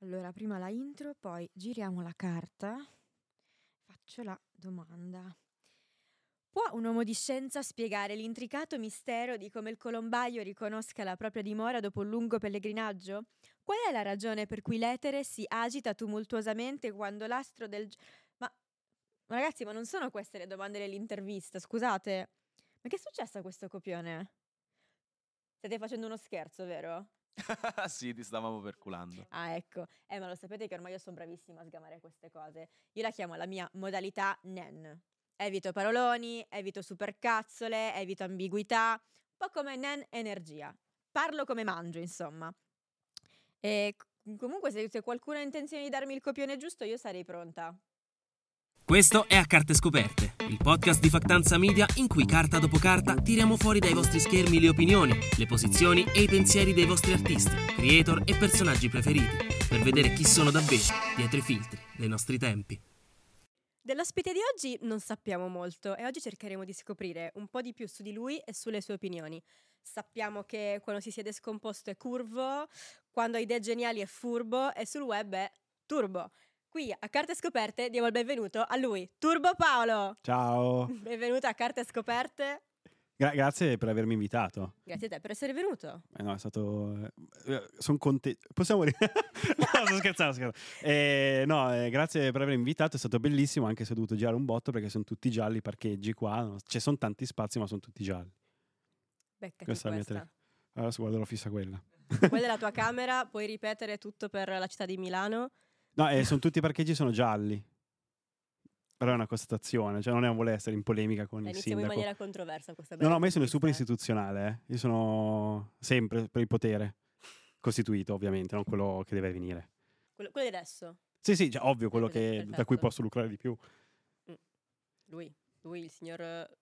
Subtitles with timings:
[0.00, 2.76] Allora, prima la intro, poi giriamo la carta.
[3.84, 5.34] Faccio la domanda.
[6.50, 11.42] Può un uomo di scienza spiegare l'intricato mistero di come il colombaio riconosca la propria
[11.42, 13.24] dimora dopo un lungo pellegrinaggio?
[13.62, 17.88] Qual è la ragione per cui l'etere si agita tumultuosamente quando l'astro del...
[18.38, 18.50] Ma
[19.26, 22.30] ragazzi, ma non sono queste le domande dell'intervista, scusate.
[22.82, 24.30] Ma che è successo a questo copione?
[25.58, 27.08] State facendo uno scherzo, vero?
[27.88, 29.26] sì, ti stavamo perculando.
[29.30, 29.86] Ah, ecco.
[30.06, 32.68] Eh, ma lo sapete che ormai io sono bravissima a sgamare queste cose.
[32.92, 35.00] Io la chiamo la mia modalità NEN.
[35.36, 40.74] Evito paroloni, evito supercazzole, evito ambiguità, un po' come NEN energia.
[41.10, 42.52] Parlo come mangio, insomma.
[43.60, 43.96] E
[44.38, 47.76] comunque se, se qualcuno ha intenzione di darmi il copione giusto, io sarei pronta.
[48.86, 53.16] Questo è A Carte Scoperte, il podcast di Factanza Media in cui carta dopo carta
[53.16, 57.50] tiriamo fuori dai vostri schermi le opinioni, le posizioni e i pensieri dei vostri artisti,
[57.74, 60.84] creator e personaggi preferiti, per vedere chi sono davvero
[61.16, 62.80] dietro i filtri dei nostri tempi.
[63.82, 67.88] Dell'ospite di oggi non sappiamo molto e oggi cercheremo di scoprire un po' di più
[67.88, 69.42] su di lui e sulle sue opinioni.
[69.82, 72.68] Sappiamo che quando si siede scomposto è curvo,
[73.10, 75.50] quando ha idee geniali è furbo e sul web è
[75.86, 76.30] turbo.
[76.76, 80.18] Qui a Carte Scoperte diamo il benvenuto a lui, Turbo Paolo.
[80.20, 80.84] Ciao.
[81.00, 82.64] Benvenuto a Carte Scoperte.
[83.16, 84.74] Gra- grazie per avermi invitato.
[84.84, 86.02] Grazie a te per essere venuto.
[86.18, 87.10] Eh no, è stato.
[87.46, 88.46] Eh, sono contento.
[88.52, 90.34] Possiamo no, sto scherzando.
[90.34, 90.52] scherzando.
[90.82, 92.96] Eh, no, eh, grazie per avermi invitato.
[92.96, 95.62] È stato bellissimo, anche se ho dovuto girare un botto perché sono tutti gialli i
[95.62, 96.42] parcheggi qua.
[96.42, 96.56] No?
[96.62, 98.30] Ci sono tanti spazi, ma sono tutti gialli.
[99.38, 100.26] Beccati Questa è la mia questa.
[100.26, 101.82] tele- Adesso guarderò fissa quella.
[102.28, 105.52] Quella è la tua camera, puoi ripetere tutto per la città di Milano.
[105.96, 107.62] No, eh, sono tutti i parcheggi sono gialli.
[108.98, 111.54] Però è una constatazione, cioè non è un voler essere in polemica con Eh, il
[111.54, 111.98] iniziamo in sindaco.
[112.00, 114.72] maniera controversa questa No, no, ma io sono super istituzionale, eh.
[114.72, 116.96] Io sono sempre per il potere.
[117.60, 119.70] Costituito, ovviamente, non quello che deve venire.
[120.14, 123.36] Quello, quello di adesso, Sì, sì, cioè, ovvio, quello che- da cui posso lucrare di
[123.36, 123.54] più.
[125.10, 126.56] lui, lui il signor eh,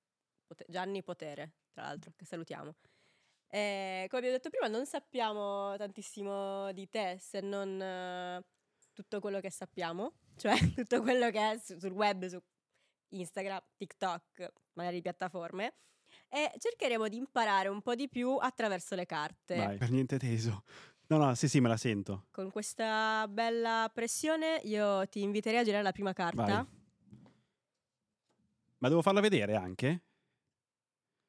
[0.47, 2.75] Pote- Gianni Potere, tra l'altro, che salutiamo.
[3.49, 8.45] Eh, come abbiamo detto prima, non sappiamo tantissimo di te se non eh,
[8.95, 12.41] tutto quello che sappiamo, cioè tutto quello che è su- sul web, su
[13.11, 15.75] Instagram, TikTok, magari piattaforme.
[16.29, 19.57] E cercheremo di imparare un po' di più attraverso le carte.
[19.57, 20.63] Vai, per niente teso.
[21.09, 22.27] No, no, sì, sì, me la sento.
[22.31, 26.45] Con questa bella pressione io ti inviterei a girare la prima carta.
[26.45, 26.67] Vai.
[28.79, 30.03] Ma devo farla vedere anche?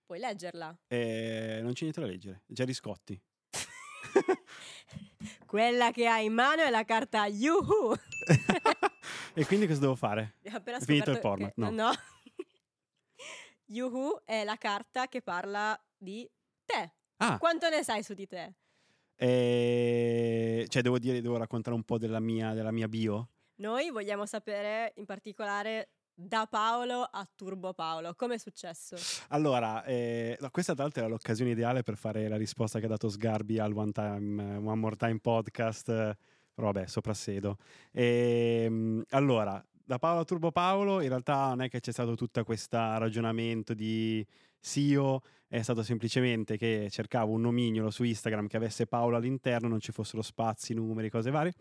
[0.06, 0.78] Puoi leggerla.
[0.88, 2.44] Eh, non c'è niente da leggere.
[2.46, 3.20] Già Scotti.
[5.55, 7.93] Quella che hai in mano è la carta Yuhu.
[9.33, 10.33] e quindi cosa devo fare?
[10.39, 11.91] Abbiamo appena finito il format, che- no.
[13.67, 16.29] Yuhu è la carta che parla di
[16.66, 16.95] te.
[17.19, 18.55] Ah, Quanto ne sai su di te?
[19.16, 23.29] eh, cioè devo dire, devo raccontare un po' della mia, della mia bio?
[23.61, 28.14] Noi vogliamo sapere in particolare da Paolo a Turbo Paolo.
[28.16, 28.96] Come è successo?
[29.30, 33.09] Allora, eh, questa tra l'altro era l'occasione ideale per fare la risposta che ha dato
[33.09, 36.18] Sgarbi al One, Time, One More Time podcast, eh,
[36.53, 37.58] però vabbè, soprassedo.
[37.92, 42.44] Ehm, allora, da Paolo a Turbo Paolo, in realtà non è che c'è stato tutto
[42.46, 44.26] questo ragionamento di
[44.58, 49.80] SEO, è stato semplicemente che cercavo un nomignolo su Instagram che avesse Paolo all'interno, non
[49.82, 51.53] ci fossero spazi, numeri, cose varie,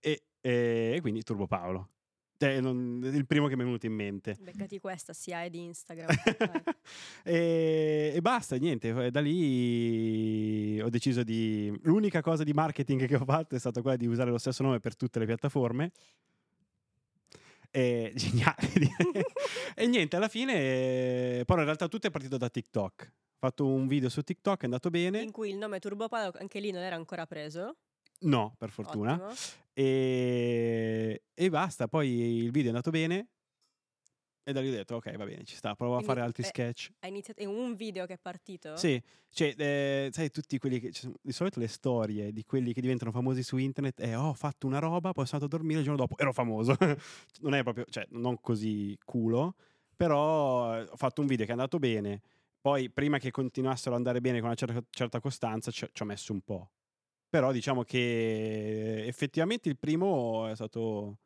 [0.00, 1.90] e, e quindi Turbo Paolo.
[2.38, 4.36] Cioè, non- il primo che mi è venuto in mente.
[4.40, 6.08] Beccati questa, sia è di Instagram.
[7.24, 8.88] E, e basta, niente.
[9.06, 11.72] eh, Da lì ho deciso di.
[11.82, 14.80] L'unica cosa di marketing che ho fatto è stata quella di usare lo stesso nome
[14.80, 15.90] per tutte le piattaforme.
[17.70, 18.70] E, geniale.
[19.74, 20.54] e niente, alla fine.
[20.54, 23.12] eh, Però in realtà tutto è partito da TikTok.
[23.36, 25.20] Ho fatto un video su TikTok, è andato bene.
[25.20, 27.76] in cui il nome Turbo Paolo anche lì non era ancora preso.
[28.20, 29.32] No, per fortuna.
[29.72, 31.86] E, e basta.
[31.86, 33.28] Poi il video è andato bene.
[34.48, 35.74] E da lì ho detto, ok, va bene, ci sta.
[35.74, 36.90] Provo a Quindi, fare altri eh, sketch.
[37.00, 38.76] Hai iniziato, è un video che è partito?
[38.76, 40.92] Sì, cioè, eh, sai, tutti quelli che.
[40.92, 44.28] ci sono- di solito le storie di quelli che diventano famosi su internet è: oh,
[44.28, 46.76] ho fatto una roba, poi sono andato a dormire il giorno dopo, ero famoso.
[47.42, 49.56] non è proprio, cioè, non così culo,
[49.96, 52.20] però eh, ho fatto un video che è andato bene.
[52.60, 56.04] Poi, prima che continuassero ad andare bene con una certa, certa costanza, ci, ci ho
[56.04, 56.70] messo un po'.
[57.28, 61.18] Però diciamo che effettivamente il primo è stato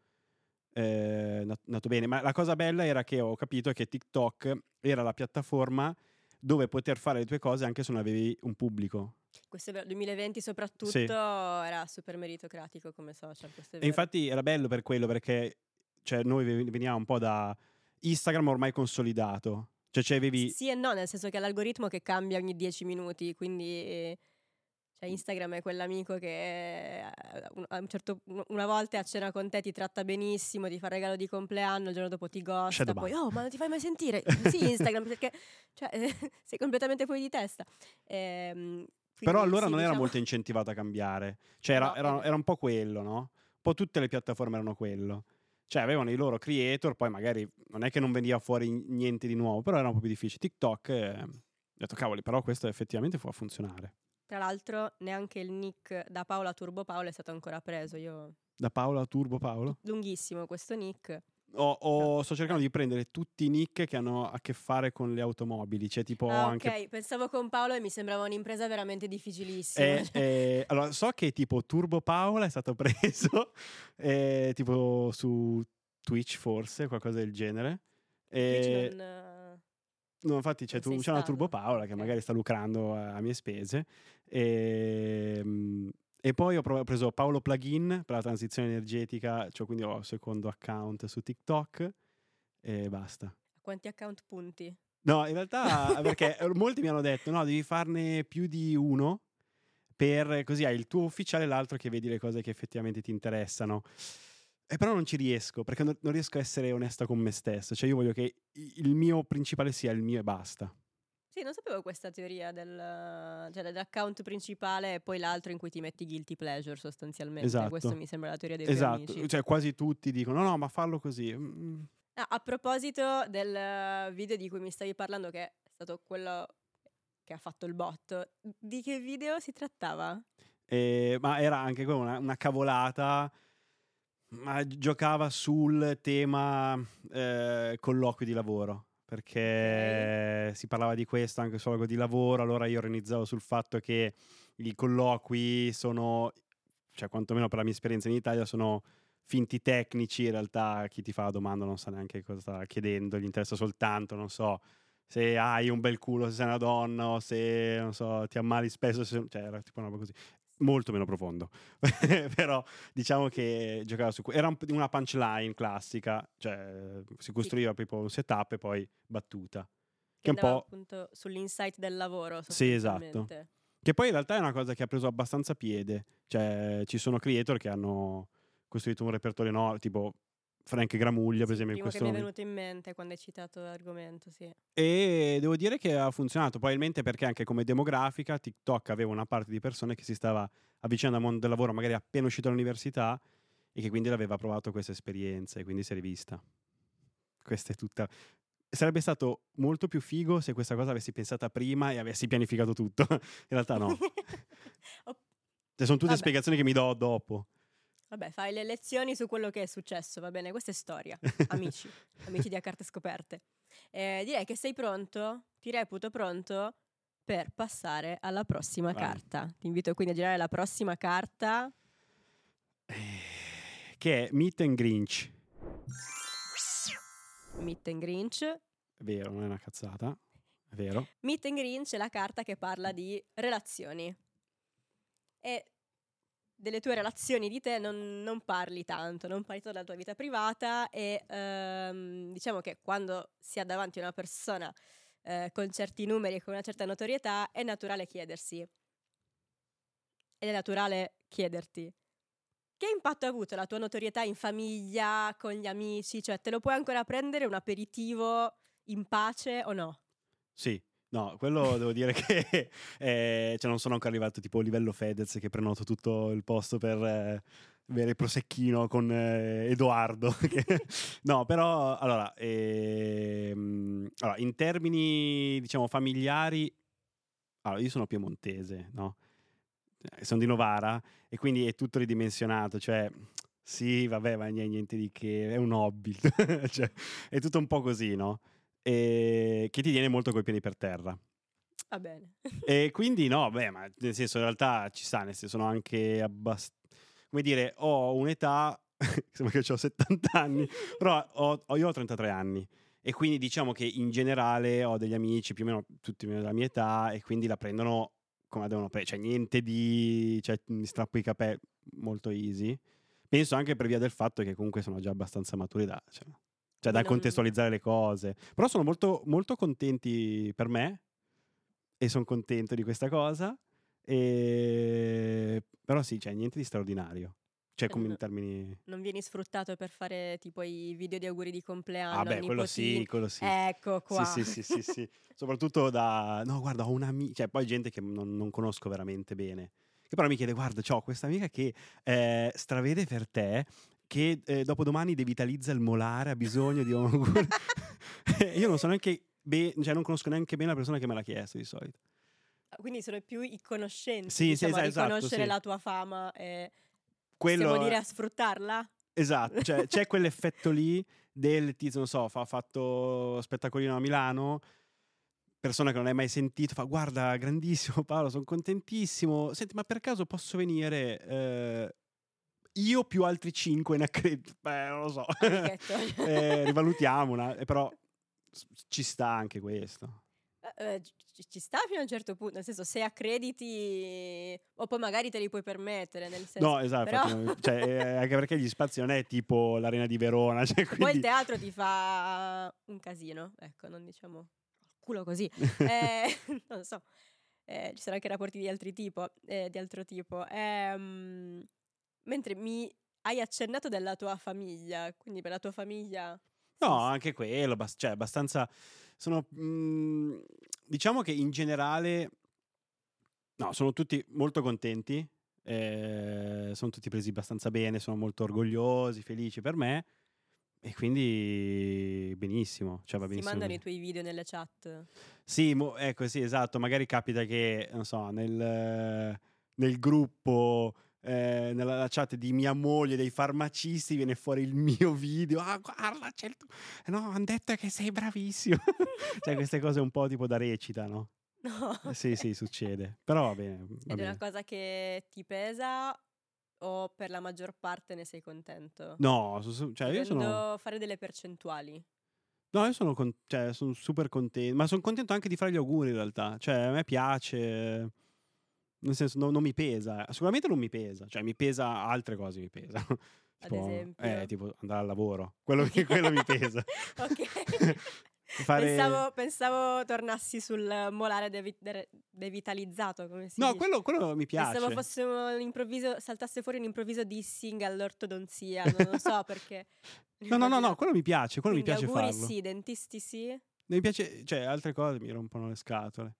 [0.72, 2.06] eh, nat- nato bene.
[2.06, 5.94] Ma la cosa bella era che ho capito che TikTok era la piattaforma
[6.38, 9.14] dove poter fare le tue cose anche se non avevi un pubblico.
[9.48, 11.04] Questo è vero, 2020 soprattutto Sì.
[11.04, 13.50] era super meritocratico come social.
[13.72, 15.58] E infatti era bello per quello perché
[16.02, 17.56] cioè, noi ve- veniamo un po' da
[18.00, 19.68] Instagram ormai consolidato.
[19.90, 20.50] Cioè, cioè avevi...
[20.50, 24.16] Sì e no, nel senso che è l'algoritmo che cambia ogni 10 minuti, quindi
[25.00, 27.02] Cioè, Instagram è quell'amico che eh,
[27.68, 28.18] a un certo,
[28.48, 31.88] una volta a cena con te ti tratta benissimo, ti fa il regalo di compleanno,
[31.88, 34.22] il giorno dopo ti ghosta, Shadow poi oh ma non ti fai mai sentire?
[34.54, 35.32] sì Instagram perché
[35.72, 35.88] cioè,
[36.44, 37.64] sei completamente fuori di testa.
[38.04, 38.84] Ehm,
[39.18, 41.38] Però allora sì, non era diciamo- molto incentivato a cambiare.
[41.60, 43.16] Cioè era, No, era- era un po' quello, no?
[43.16, 45.24] Un po' tutte le piattaforme erano quello.
[45.66, 49.34] Cioè avevano i loro creator, poi magari non è che non veniva fuori niente di
[49.34, 50.40] nuovo, però era un po' più difficile.
[50.40, 51.28] TikTok, eh, ho
[51.72, 53.94] detto cavoli, però questo effettivamente può funzionare.
[54.30, 58.70] Tra l'altro neanche il nick da Paola Turbo Paola è stato ancora preso, io Da
[58.70, 59.78] Paola Turbo Paolo.
[59.80, 61.20] lunghissimo questo nick.
[61.54, 65.14] Ho- ho- sto cercando di prendere tutti i nick che hanno a che fare con
[65.14, 65.88] le automobili.
[65.88, 66.68] Cioè tipo Ah, anche...
[66.68, 69.84] ok, pensavo con Paolo e mi sembrava un'impresa veramente difficilissima.
[69.84, 72.76] Eh, eh, allora, so che tipo Turbo Paola è stato
[73.26, 73.50] preso
[73.96, 75.60] eh, tipo su
[76.02, 77.80] Twitch forse, qualcosa del genere.
[78.28, 79.60] Twitch non, eh,
[80.22, 81.22] no, infatti c'è, tu- c'è una.
[81.24, 81.98] Turbo Paola che Ok.
[81.98, 83.86] magari sta lucrando a, a mie spese.
[84.32, 85.88] E, mm,
[86.20, 89.98] e poi ho, prov- ho preso Paolo Plugin per la transizione energetica, cioè quindi ho
[89.98, 91.90] il secondo account su TikTok
[92.60, 93.34] e basta.
[93.60, 94.74] Quanti account punti?
[95.02, 99.22] No, in realtà perché molti mi hanno detto no, devi farne più di uno
[99.96, 103.10] per così hai il tuo ufficiale e l'altro che vedi le cose che effettivamente ti
[103.10, 103.82] interessano.
[104.66, 107.74] E però non ci riesco, perché non, non riesco a essere onesta con me stesso.
[107.74, 110.72] Cioè io voglio che il mio principale sia il mio e basta.
[111.32, 115.80] Sì, non sapevo questa teoria del, cioè dell'account principale e poi l'altro in cui ti
[115.80, 117.46] metti guilty pleasure sostanzialmente.
[117.46, 117.68] Esatto.
[117.68, 119.28] Questo mi sembra la teoria dei esatto, amici.
[119.28, 121.32] cioè quasi tutti dicono no, no, ma fallo così.
[121.34, 121.82] Mm,
[122.20, 126.46] Ah, a proposito del video di cui mi stavi parlando, che è stato quello
[127.24, 130.20] che ha fatto il bot, di che video si trattava?
[130.66, 133.32] Eh, ma era anche una, una cavolata,
[134.32, 136.78] ma giocava sul tema
[137.10, 138.88] eh, colloqui di lavoro.
[139.10, 143.80] Perché si parlava di questo anche sul luogo di lavoro, allora io organizzavo sul fatto
[143.80, 144.14] che
[144.54, 146.32] i colloqui sono,
[146.92, 148.84] cioè quantomeno per la mia esperienza in Italia, sono
[149.24, 153.18] finti tecnici, in realtà chi ti fa la domanda non sa neanche cosa sta chiedendo,
[153.18, 154.60] gli interessa soltanto, non so,
[155.04, 158.68] se hai un bel culo se sei una donna o se, non so, ti ammali
[158.68, 160.12] spesso, se- cioè era tipo una roba così.
[160.60, 161.48] Molto meno profondo,
[162.34, 162.62] però
[162.92, 164.22] diciamo che giocava su...
[164.30, 169.66] Era un- una punchline classica, cioè si costruiva proprio un setup e poi battuta.
[170.20, 170.58] Che è un po'...
[170.58, 172.42] appunto sull'insight del lavoro.
[172.46, 173.26] Sì, esatto.
[173.82, 176.04] Che poi in realtà è una cosa che ha preso abbastanza piede.
[176.26, 178.28] Cioè, ci sono creator che hanno
[178.68, 180.14] costruito un repertorio no, tipo
[180.64, 183.60] Frank Gramuglia, per esempio, in primo che mi è venuto in mente quando hai citato
[183.60, 184.50] l'argomento, sì.
[184.72, 189.50] E devo dire che ha funzionato, probabilmente perché anche come demografica TikTok aveva una parte
[189.50, 190.48] di persone che si stava
[190.80, 193.20] avvicinando al mondo del lavoro, magari appena uscito dall'università,
[193.72, 196.42] e che quindi aveva provato questa esperienza e quindi si è rivista.
[197.42, 198.08] Questa è tutta.
[198.68, 203.04] Sarebbe stato molto più figo se questa cosa avessi pensata prima e avessi pianificato tutto.
[203.10, 203.18] In
[203.48, 203.96] realtà no.
[205.80, 206.26] Cioè, sono tutte Vabbè.
[206.28, 207.46] spiegazioni che mi do dopo.
[208.10, 210.50] Vabbè, fai le lezioni su quello che è successo, va bene?
[210.50, 211.16] Questa è storia,
[211.48, 211.88] amici,
[212.26, 213.42] amici di A Carte Scoperte.
[213.90, 216.74] Eh, direi che sei pronto, ti reputo pronto
[217.22, 219.00] per passare alla prossima Vai.
[219.02, 219.48] carta.
[219.56, 221.72] Ti invito quindi a girare la prossima carta.
[222.86, 225.30] Eh, Che è Meet and Grinch.
[227.58, 228.42] Meet and Grinch.
[228.42, 230.18] È vero, non è una cazzata.
[230.68, 231.06] È vero.
[231.20, 234.12] Meet and Grinch è la carta che parla di relazioni.
[235.42, 235.69] E
[236.60, 240.14] delle tue relazioni di te non, non parli tanto, non parli tanto della tua vita
[240.14, 244.72] privata e ehm, diciamo che quando si ha davanti una persona
[245.22, 248.60] eh, con certi numeri e con una certa notorietà è naturale chiedersi.
[250.38, 251.92] Ed è naturale chiederti.
[252.76, 256.22] Che impatto ha avuto la tua notorietà in famiglia, con gli amici?
[256.22, 260.00] Cioè, te lo puoi ancora prendere un aperitivo in pace o no?
[260.54, 260.80] Sì.
[261.12, 265.38] No, quello devo dire che eh, cioè non sono ancora arrivato tipo a livello Fedez
[265.40, 267.42] che prenoto tutto il posto per eh,
[267.84, 270.30] bere prosecchino con eh, Edoardo.
[270.48, 270.84] che-
[271.22, 276.72] no, però allora, ehm, allora, in termini diciamo familiari,
[277.62, 279.16] allora, io sono piemontese, no?
[280.18, 283.10] Eh, Sono di Novara e quindi è tutto ridimensionato, cioè
[283.62, 286.14] sì, vabbè, ma niente, niente di che, è un hobby,
[286.70, 286.90] cioè,
[287.28, 288.40] è tutto un po' così, no?
[288.82, 291.18] E che ti tiene molto coi piedi per terra.
[291.88, 292.34] Va bene.
[292.64, 296.22] E quindi no, beh, ma nel senso in realtà ci sta, nel senso sono anche
[296.22, 296.78] abbastanza...
[297.28, 298.80] Come dire, ho un'età,
[299.32, 300.68] sembra che ho 70 anni,
[300.98, 302.66] però ho, ho- io ho 33 anni
[303.02, 306.66] e quindi diciamo che in generale ho degli amici più o meno tutti della mia
[306.66, 308.12] età e quindi la prendono
[308.48, 310.38] come la devono prendere, cioè niente di...
[310.42, 311.60] cioè mi strappo i capelli,
[311.98, 312.76] molto easy.
[313.28, 316.02] Penso anche per via del fatto che comunque sono già abbastanza maturi da...
[316.10, 316.26] Cioè,
[316.80, 318.34] cioè da Non- contestualizzare le cose.
[318.54, 321.00] Però sono molto, molto contenti per me
[321.96, 323.56] e sono contento di questa cosa.
[324.02, 325.62] E...
[325.84, 327.34] Però sì, cioè niente di straordinario.
[327.74, 328.78] Cioè come Eh, in termini...
[328.84, 332.18] Non vieni sfruttato per fare tipo i video di auguri di compleanno.
[332.18, 333.44] Ah beh, quello sì, quello sì.
[333.44, 334.24] Ecco qua.
[334.24, 335.08] Sì, sì, sì, sì, sì.
[335.34, 336.42] Soprattutto da...
[336.44, 337.32] No, guarda, ho un'amica...
[337.34, 339.70] Cioè, poi gente che non, non conosco veramente bene.
[340.06, 341.72] Che però mi chiede, guarda, ho questa amica che
[342.02, 343.64] eh, stravede per te
[344.10, 347.22] che eh, dopodomani devitalizza il molare, ha bisogno di un.
[348.56, 349.22] Io non so neanche...
[349.40, 351.96] be- cioè, non conosco neanche bene la persona che me l'ha chiesto di solito.
[352.76, 355.48] Quindi sono più i conoscenti Sì, sì, diciamo, a esatto, riconoscere sì.
[355.48, 356.72] la tua fama e
[357.36, 358.90] Quello dire a sfruttarla?
[359.12, 364.58] Esatto, cioè, c'è quell'effetto lì del tizio, non so, fa, ha fatto spettacolino a Milano,
[365.60, 370.00] persona che non hai mai sentito, fa guarda, grandissimo Paolo, sono contentissimo, senti ma per
[370.00, 371.94] caso posso venire eh,
[372.74, 374.52] io più altri cinque in accredito?
[374.60, 375.94] Beh, non lo so, Amichetto.
[376.28, 377.90] Eh, rivalutiamo, una- eh, però
[378.88, 380.22] ci sta anche questo.
[380.76, 381.00] Eh,
[381.32, 385.30] ci, ci sta fino a un certo punto, nel senso se accrediti o poi magari
[385.30, 389.00] te li puoi permettere, nel senso No, esatto, però- cioè, eh, anche perché gli spazi
[389.00, 391.20] non è tipo l'arena di Verona, cioè, poi il quindi...
[391.20, 394.48] teatro ti fa un casino, ecco, non diciamo
[394.98, 395.50] culo così.
[395.78, 396.36] Eh,
[396.68, 397.02] non so.
[397.64, 400.46] Eh, ci sono anche rapporti di, altri tipo, eh, di altro tipo.
[400.48, 401.64] Ehm,
[402.24, 402.90] mentre mi
[403.22, 406.38] hai accennato della tua famiglia, quindi per la tua famiglia...
[406.78, 408.68] No, anche quello, bas- cioè abbastanza...
[409.16, 410.38] Sono, mm,
[410.84, 412.30] diciamo che in generale,
[413.56, 415.26] no, sono tutti molto contenti,
[415.62, 420.04] eh, sono tutti presi abbastanza bene, sono molto orgogliosi, felici per me
[420.80, 423.54] e quindi benissimo, cioè va si benissimo.
[423.54, 425.04] mandano i tuoi video nelle chat.
[425.44, 429.38] Sì, mo- ecco, sì, esatto, magari capita che, non so, nel,
[429.74, 430.94] nel gruppo...
[431.22, 436.30] eh, nella chat di mia moglie dei farmacisti viene fuori il mio video ah guarda
[436.34, 436.68] c'è il tuo...
[437.06, 438.76] no hanno detto che sei bravissimo
[439.44, 441.30] cioè queste cose un po' tipo da recita no?
[441.62, 441.92] No.
[442.04, 444.22] Eh, sì sì succede però va bene, va Ed è bene.
[444.22, 446.18] una cosa che ti pesa
[446.82, 449.16] o per la maggior parte ne sei contento?
[449.18, 452.02] no su- su- cioè io sono fare delle percentuali.
[452.70, 455.76] no io sono, con- cioè, sono super contento ma sono contento anche di fare gli
[455.76, 458.10] auguri in realtà cioè a me piace
[459.00, 462.60] nel senso no- non mi pesa sicuramente non mi pesa cioè mi pesa altre cose
[462.60, 463.06] mi pesano
[463.62, 464.24] Ad Tipo, esempio?
[464.40, 466.82] eh, tipo andare al lavoro quello, che- quello mi pesa
[467.18, 467.98] ok.
[468.50, 473.78] Fare- pensavo, pensavo tornassi sul molare devi- de- devitalizzato, come si No, dice.
[473.78, 474.72] quello, quello mi piace.
[474.72, 479.86] Pensavo fosse un improvviso, saltasse fuori un improvviso dissing all'ortodonzia, non lo so perché.
[480.38, 482.46] No, no, no, no, quello mi piace, quello Quindi mi piace auguri farlo.
[482.48, 483.60] sì, dentisti sì.
[483.86, 486.34] Mi piace, cioè, altre cose mi rompono le scatole.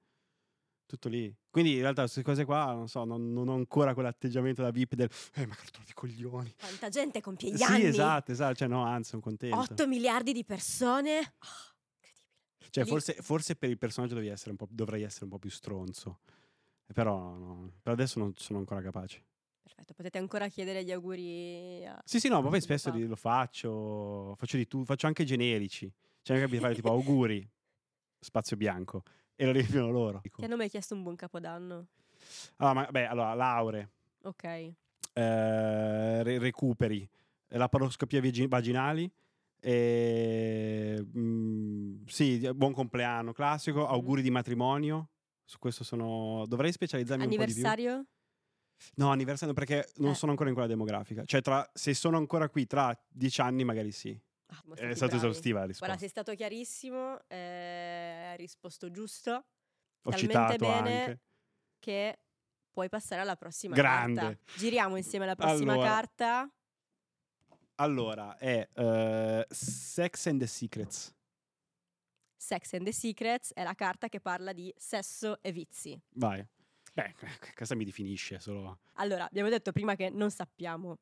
[0.91, 1.33] Tutto lì.
[1.49, 4.97] Quindi in realtà queste cose qua, non so, non, non ho ancora quell'atteggiamento da VIP
[4.97, 6.53] del eh, ma cartone di coglioni.
[6.59, 7.85] Quanta gente compie gli sì, anni.
[7.85, 9.57] esatto, esatto, cioè no, anzi, sono contento.
[9.57, 11.19] 8 miliardi di persone.
[11.19, 11.77] Ah,
[12.59, 12.71] incredibile.
[12.71, 15.51] Cioè, forse, forse per il personaggio dovrei essere un po', dovrei essere un po' più
[15.51, 16.23] stronzo.
[16.93, 19.25] Però no, per adesso non sono ancora capace.
[19.63, 22.03] Perfetto, potete ancora chiedere gli auguri a...
[22.05, 25.89] Sì, sì, no, ma poi spesso lo faccio, faccio di tu, faccio anche generici.
[26.21, 27.49] Cioè, mi capita fare tipo auguri,
[28.19, 29.05] spazio bianco,
[29.41, 30.21] e lo riempiono loro.
[30.21, 31.87] Ti hanno mai chiesto un buon capodanno?
[32.57, 33.89] Allora, ma, beh, allora, lauree,
[34.25, 34.45] Ok.
[34.45, 34.75] eh,
[36.23, 37.09] re- recuperi,
[37.49, 39.11] laparoscopie vagi- vaginali,
[39.59, 45.09] e, mm, sì, buon compleanno classico, auguri di matrimonio.
[45.43, 46.45] Su questo sono.
[46.47, 47.63] Dovrei specializzarmi un po' di più.
[47.65, 48.07] Anniversario?
[48.97, 50.15] No, anniversario perché non Eh.
[50.15, 51.25] sono ancora in quella demografica.
[51.25, 54.19] Cioè, tra, se sono ancora qui tra dieci anni, magari sì.
[54.51, 55.87] Ah, siamo È stata esaustiva la risposta.
[55.87, 61.21] Guarda, sei stato chiarissimo, eh, hai risposto giusto, Ho talmente citato bene anche.
[61.79, 62.19] che
[62.73, 64.21] puoi passare alla prossima Grande.
[64.21, 64.53] carta.
[64.59, 65.89] Giriamo insieme la prossima Allora.
[65.89, 66.51] carta.
[67.77, 71.15] Allora, è eh, Sex and the Secrets.
[72.37, 75.99] Sex and the Secrets è la carta che parla di sesso e vizi.
[76.15, 76.45] Vai.
[76.93, 77.15] Beh,
[77.55, 78.81] questa mi definisce solo.
[78.95, 80.99] Allora, abbiamo detto prima che non sappiamo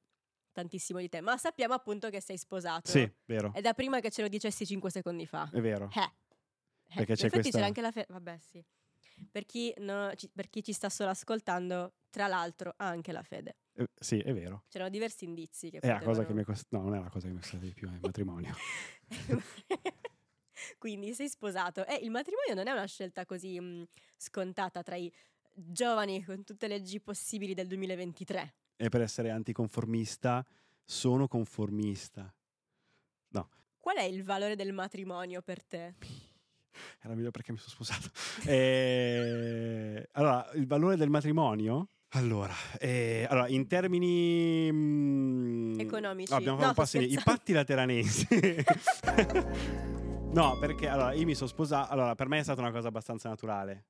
[0.58, 2.90] tantissimo di te, ma sappiamo appunto che sei sposato.
[2.90, 3.52] Sì, vero.
[3.54, 5.48] È da prima che ce lo dicessi 5 secondi fa.
[5.52, 5.88] È vero.
[5.94, 6.00] Eh.
[6.00, 8.06] Eh, Perché c'è effetti questa- c'era anche la fede.
[8.10, 8.64] Vabbè, sì.
[9.30, 13.22] Per chi, no- ci, per chi ci sta solo ascoltando, tra l'altro, ha anche la
[13.22, 13.56] fede.
[13.74, 14.64] Eh, sì, è vero.
[14.68, 16.76] C'erano diversi indizi che È la cosa che mi è costato.
[16.76, 18.54] No, non è la cosa che mi è costata di più, è il matrimonio.
[20.78, 21.84] Quindi sei sposato.
[21.86, 23.86] E il matrimonio non è una scelta così mh,
[24.16, 25.12] scontata tra i
[25.52, 28.54] giovani con tutte le G possibili del 2023.
[28.78, 30.44] E per essere anticonformista,
[30.84, 32.32] sono conformista.
[33.80, 35.94] Qual è il valore del matrimonio per te?
[37.00, 38.10] Era meglio perché mi sono sposato.
[38.46, 41.88] Eh, allora, il valore del matrimonio?
[42.10, 46.30] Allora, eh, allora in termini mm, Economici.
[46.32, 48.26] no, abbiamo No, fatto un sto passo i patti lateranensi.
[50.32, 51.90] no, perché allora io mi sono sposato.
[51.92, 53.84] Allora, per me è stata una cosa abbastanza naturale.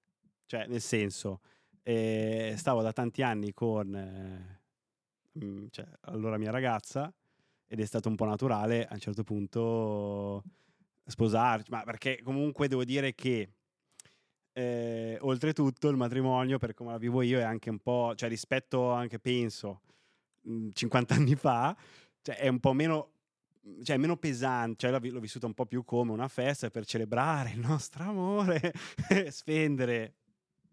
[0.46, 1.40] Cioè, nel senso,
[1.82, 4.57] E stavo da tanti anni con eh,
[5.42, 7.12] mm, cioè, allora mia ragazza
[7.66, 10.42] ed è stato un po' naturale a un certo punto
[11.04, 13.50] sposarci, ma perché comunque devo dire che
[14.52, 18.90] eh, oltretutto il matrimonio, per come la vivo io, è anche un po', cioè rispetto
[18.90, 19.82] anche, penso,
[20.42, 21.76] mh, 50 anni fa,
[22.22, 23.10] cioè è un po' meno,
[23.82, 26.84] cioè meno pesante, cioè l'ho, vi- l'ho vissuta un po' più come una festa per
[26.86, 28.72] celebrare il nostro amore,
[29.28, 30.14] spendere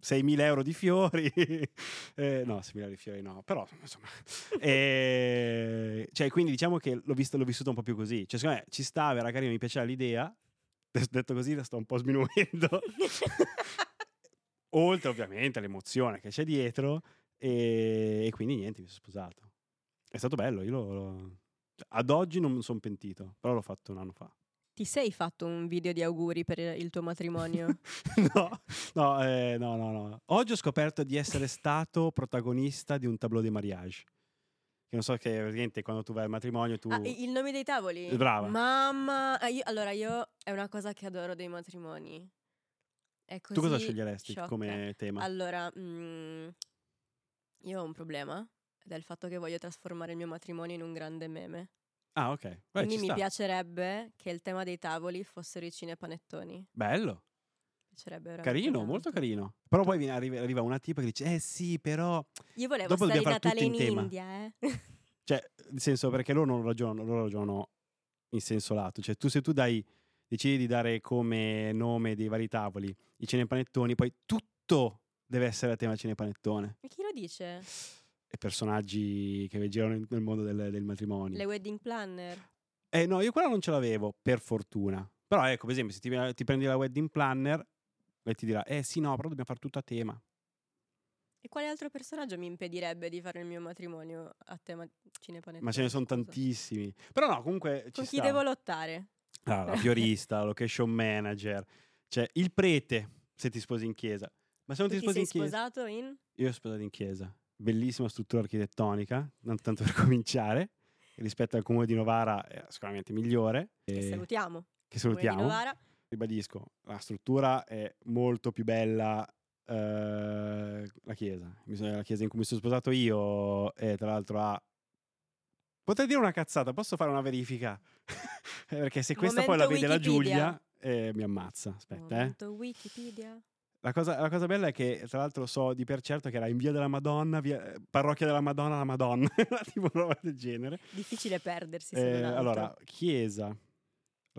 [0.06, 1.32] 6.000 euro di fiori,
[2.16, 4.06] eh, no, 6.000 euro di fiori no, però insomma,
[4.62, 8.62] eh, cioè quindi diciamo che l'ho, visto, l'ho vissuta un po' più così, cioè secondo
[8.62, 10.34] me ci stava, era carino, mi piaceva l'idea,
[11.10, 12.82] detto così la sto un po' sminuendo,
[14.76, 17.02] oltre ovviamente all'emozione che c'è dietro
[17.38, 19.52] e, e quindi niente, mi sono sposato.
[20.08, 21.38] È stato bello, io lo, lo-
[21.90, 24.32] ad oggi non sono pentito, però l'ho fatto un anno fa.
[24.76, 27.80] Ti sei fatto un video di auguri per il tuo matrimonio?
[28.36, 28.62] no,
[28.94, 30.22] no, eh, no, no, no.
[30.26, 34.04] Oggi ho scoperto di essere stato protagonista di un tableau de mariage.
[34.04, 36.90] Che non so che praticamente quando tu vai al matrimonio tu...
[36.90, 38.14] Ah, il nome dei tavoli?
[38.18, 38.50] Brava.
[38.50, 42.30] Mamma, ah, io- allora io è una cosa che adoro dei matrimoni.
[43.24, 44.50] È così tu cosa sceglieresti sciocca.
[44.50, 45.24] come tema?
[45.24, 46.50] Allora, mm,
[47.62, 48.46] io ho un problema
[48.84, 51.70] ed è il fatto che voglio trasformare il mio matrimonio in un grande meme.
[52.16, 52.42] Ah, ok.
[52.42, 53.14] Beh, Quindi mi sta.
[53.14, 56.68] piacerebbe che il tema dei tavoli fossero i cinepanettoni.
[56.72, 57.24] Bello,
[58.04, 59.56] veramente carino, molto carino.
[59.68, 62.24] Però poi viene- arriva, una tipa che dice, eh sì, però...
[62.56, 63.82] Io volevo Dopo stare Natale in, in.
[63.82, 64.54] India, eh.
[65.26, 67.70] Cioè, nel senso, perché loro non ragionano, loro ragionano
[68.30, 69.02] in senso lato.
[69.02, 69.84] Cioè, tu se tu dai,
[70.28, 75.76] decidi di dare come nome dei vari tavoli i cinepanettoni, poi tutto deve essere a
[75.76, 76.78] tema cinepanettone.
[76.80, 77.64] E chi lo dice?
[78.28, 81.38] E personaggi che girano nel mondo del, del matrimonio.
[81.38, 82.38] Le wedding planner.
[82.90, 85.08] Eh no, io quella non ce l'avevo, per fortuna.
[85.28, 87.66] Però ecco, per esempio, se ti, ti prendi la wedding planner
[88.24, 90.20] e ti dirà, eh sì, no, però dobbiamo fare tutto a tema.
[91.42, 94.88] E quale altro personaggio mi impedirebbe di fare il mio matrimonio a tema
[95.20, 95.62] cinepanettone?
[95.64, 96.92] Ma ce ne sono tantissimi.
[97.14, 98.24] Però no, comunque Con chi sta.
[98.24, 99.10] devo lottare?
[99.44, 101.64] Ah, la fiorista, la location manager,
[102.08, 104.32] cioè il prete se ti sposi in chiesa.
[104.66, 106.18] Ma se non Tu ti sposi sei in chiesa, sposato in?
[106.38, 107.36] io ho sposato in chiesa.
[107.58, 110.72] Bellissima struttura architettonica, non tanto per cominciare,
[111.16, 113.70] rispetto al comune di Novara è sicuramente migliore.
[113.84, 114.66] Che salutiamo.
[114.88, 115.42] che Comune di salutiamo.
[115.42, 115.78] Novara.
[116.08, 119.26] Ribadisco, la struttura è molto più bella.
[119.68, 124.62] eh, la chiesa, la chiesa in cui mi sono sposato io, e tra l'altro ha.
[125.84, 127.80] Potrei dire una cazzata, posso fare una verifica?
[128.06, 128.14] Eh,
[128.80, 130.34] Perché se questa poi la Momento vede la Wikipedia.
[130.34, 131.74] Giulia, eh, mi ammazza.
[131.76, 132.18] Aspetta, eh.
[132.18, 133.40] Momento Wikipedia.
[133.86, 136.48] La cosa, la cosa bella è che, tra l'altro, so di per certo che era
[136.48, 139.28] in via della Madonna, via, parrocchia della Madonna, la Madonna,
[139.72, 140.80] tipo una roba del genere.
[140.90, 141.94] Difficile perdersi.
[141.94, 143.56] Eh, allora, chiesa,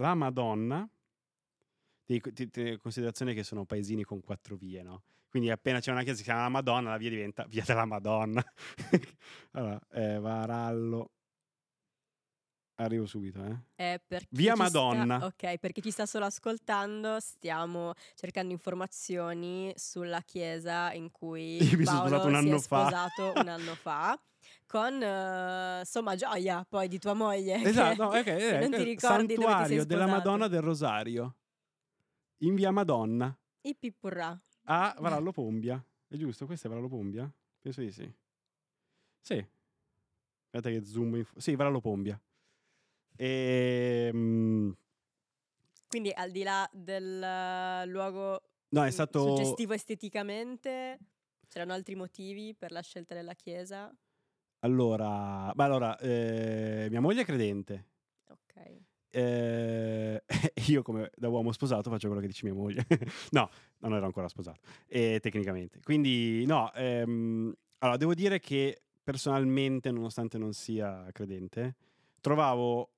[0.00, 0.90] la Madonna,
[2.04, 5.04] ti, ti- ti- considerazione che sono paesini con quattro vie, no?
[5.28, 7.85] Quindi appena c'è una chiesa che si chiama la Madonna, la via diventa via della
[7.85, 8.44] Madonna.
[9.52, 11.11] allora, eh, Varallo.
[12.78, 13.56] Arrivo subito, eh.
[13.76, 15.24] Eh, Via ci sta- Madonna.
[15.24, 21.78] ok, per chi ci sta solo ascoltando, stiamo cercando informazioni sulla chiesa in cui Io
[21.78, 22.60] mi sono Paolo sposato un anno fa.
[22.60, 24.20] sposato un anno fa.
[24.66, 27.62] Con eh, insomma gioia poi di tua moglie.
[27.62, 30.06] Esatto, no, ok, eh, non ti eh, ricordi Santuario della.
[30.06, 31.36] Madonna del Rosario.
[32.40, 33.34] In via Madonna.
[33.62, 34.38] I pippurrà.
[34.64, 35.82] a Varallo Pombia.
[36.06, 36.44] È giusto?
[36.44, 37.32] Questo è Varallo Pombia?
[37.58, 38.12] Penso di sì.
[39.20, 39.44] Sì.
[40.44, 41.24] Aspetta che zoom in...
[41.36, 42.20] Sì, Varallo Pombia.
[43.16, 44.11] E,
[45.88, 49.37] Quindi al di là del eh, luogo no, è mm, stato...
[49.37, 50.98] suggestivo esteticamente,
[51.48, 53.92] c'erano altri motivi per la scelta della chiesa?
[54.61, 57.87] Allora, beh, allora eh, mia moglie è credente.
[58.29, 58.81] Ok.
[59.11, 60.22] Eh,
[60.68, 62.87] io come da uomo sposato faccio quello che dice mia moglie.
[63.31, 63.48] no,
[63.79, 65.81] non ero ancora sposato, eh, tecnicamente.
[65.83, 71.76] Quindi no, ehm, allora devo dire che personalmente, nonostante non sia credente,
[72.20, 72.95] trovavo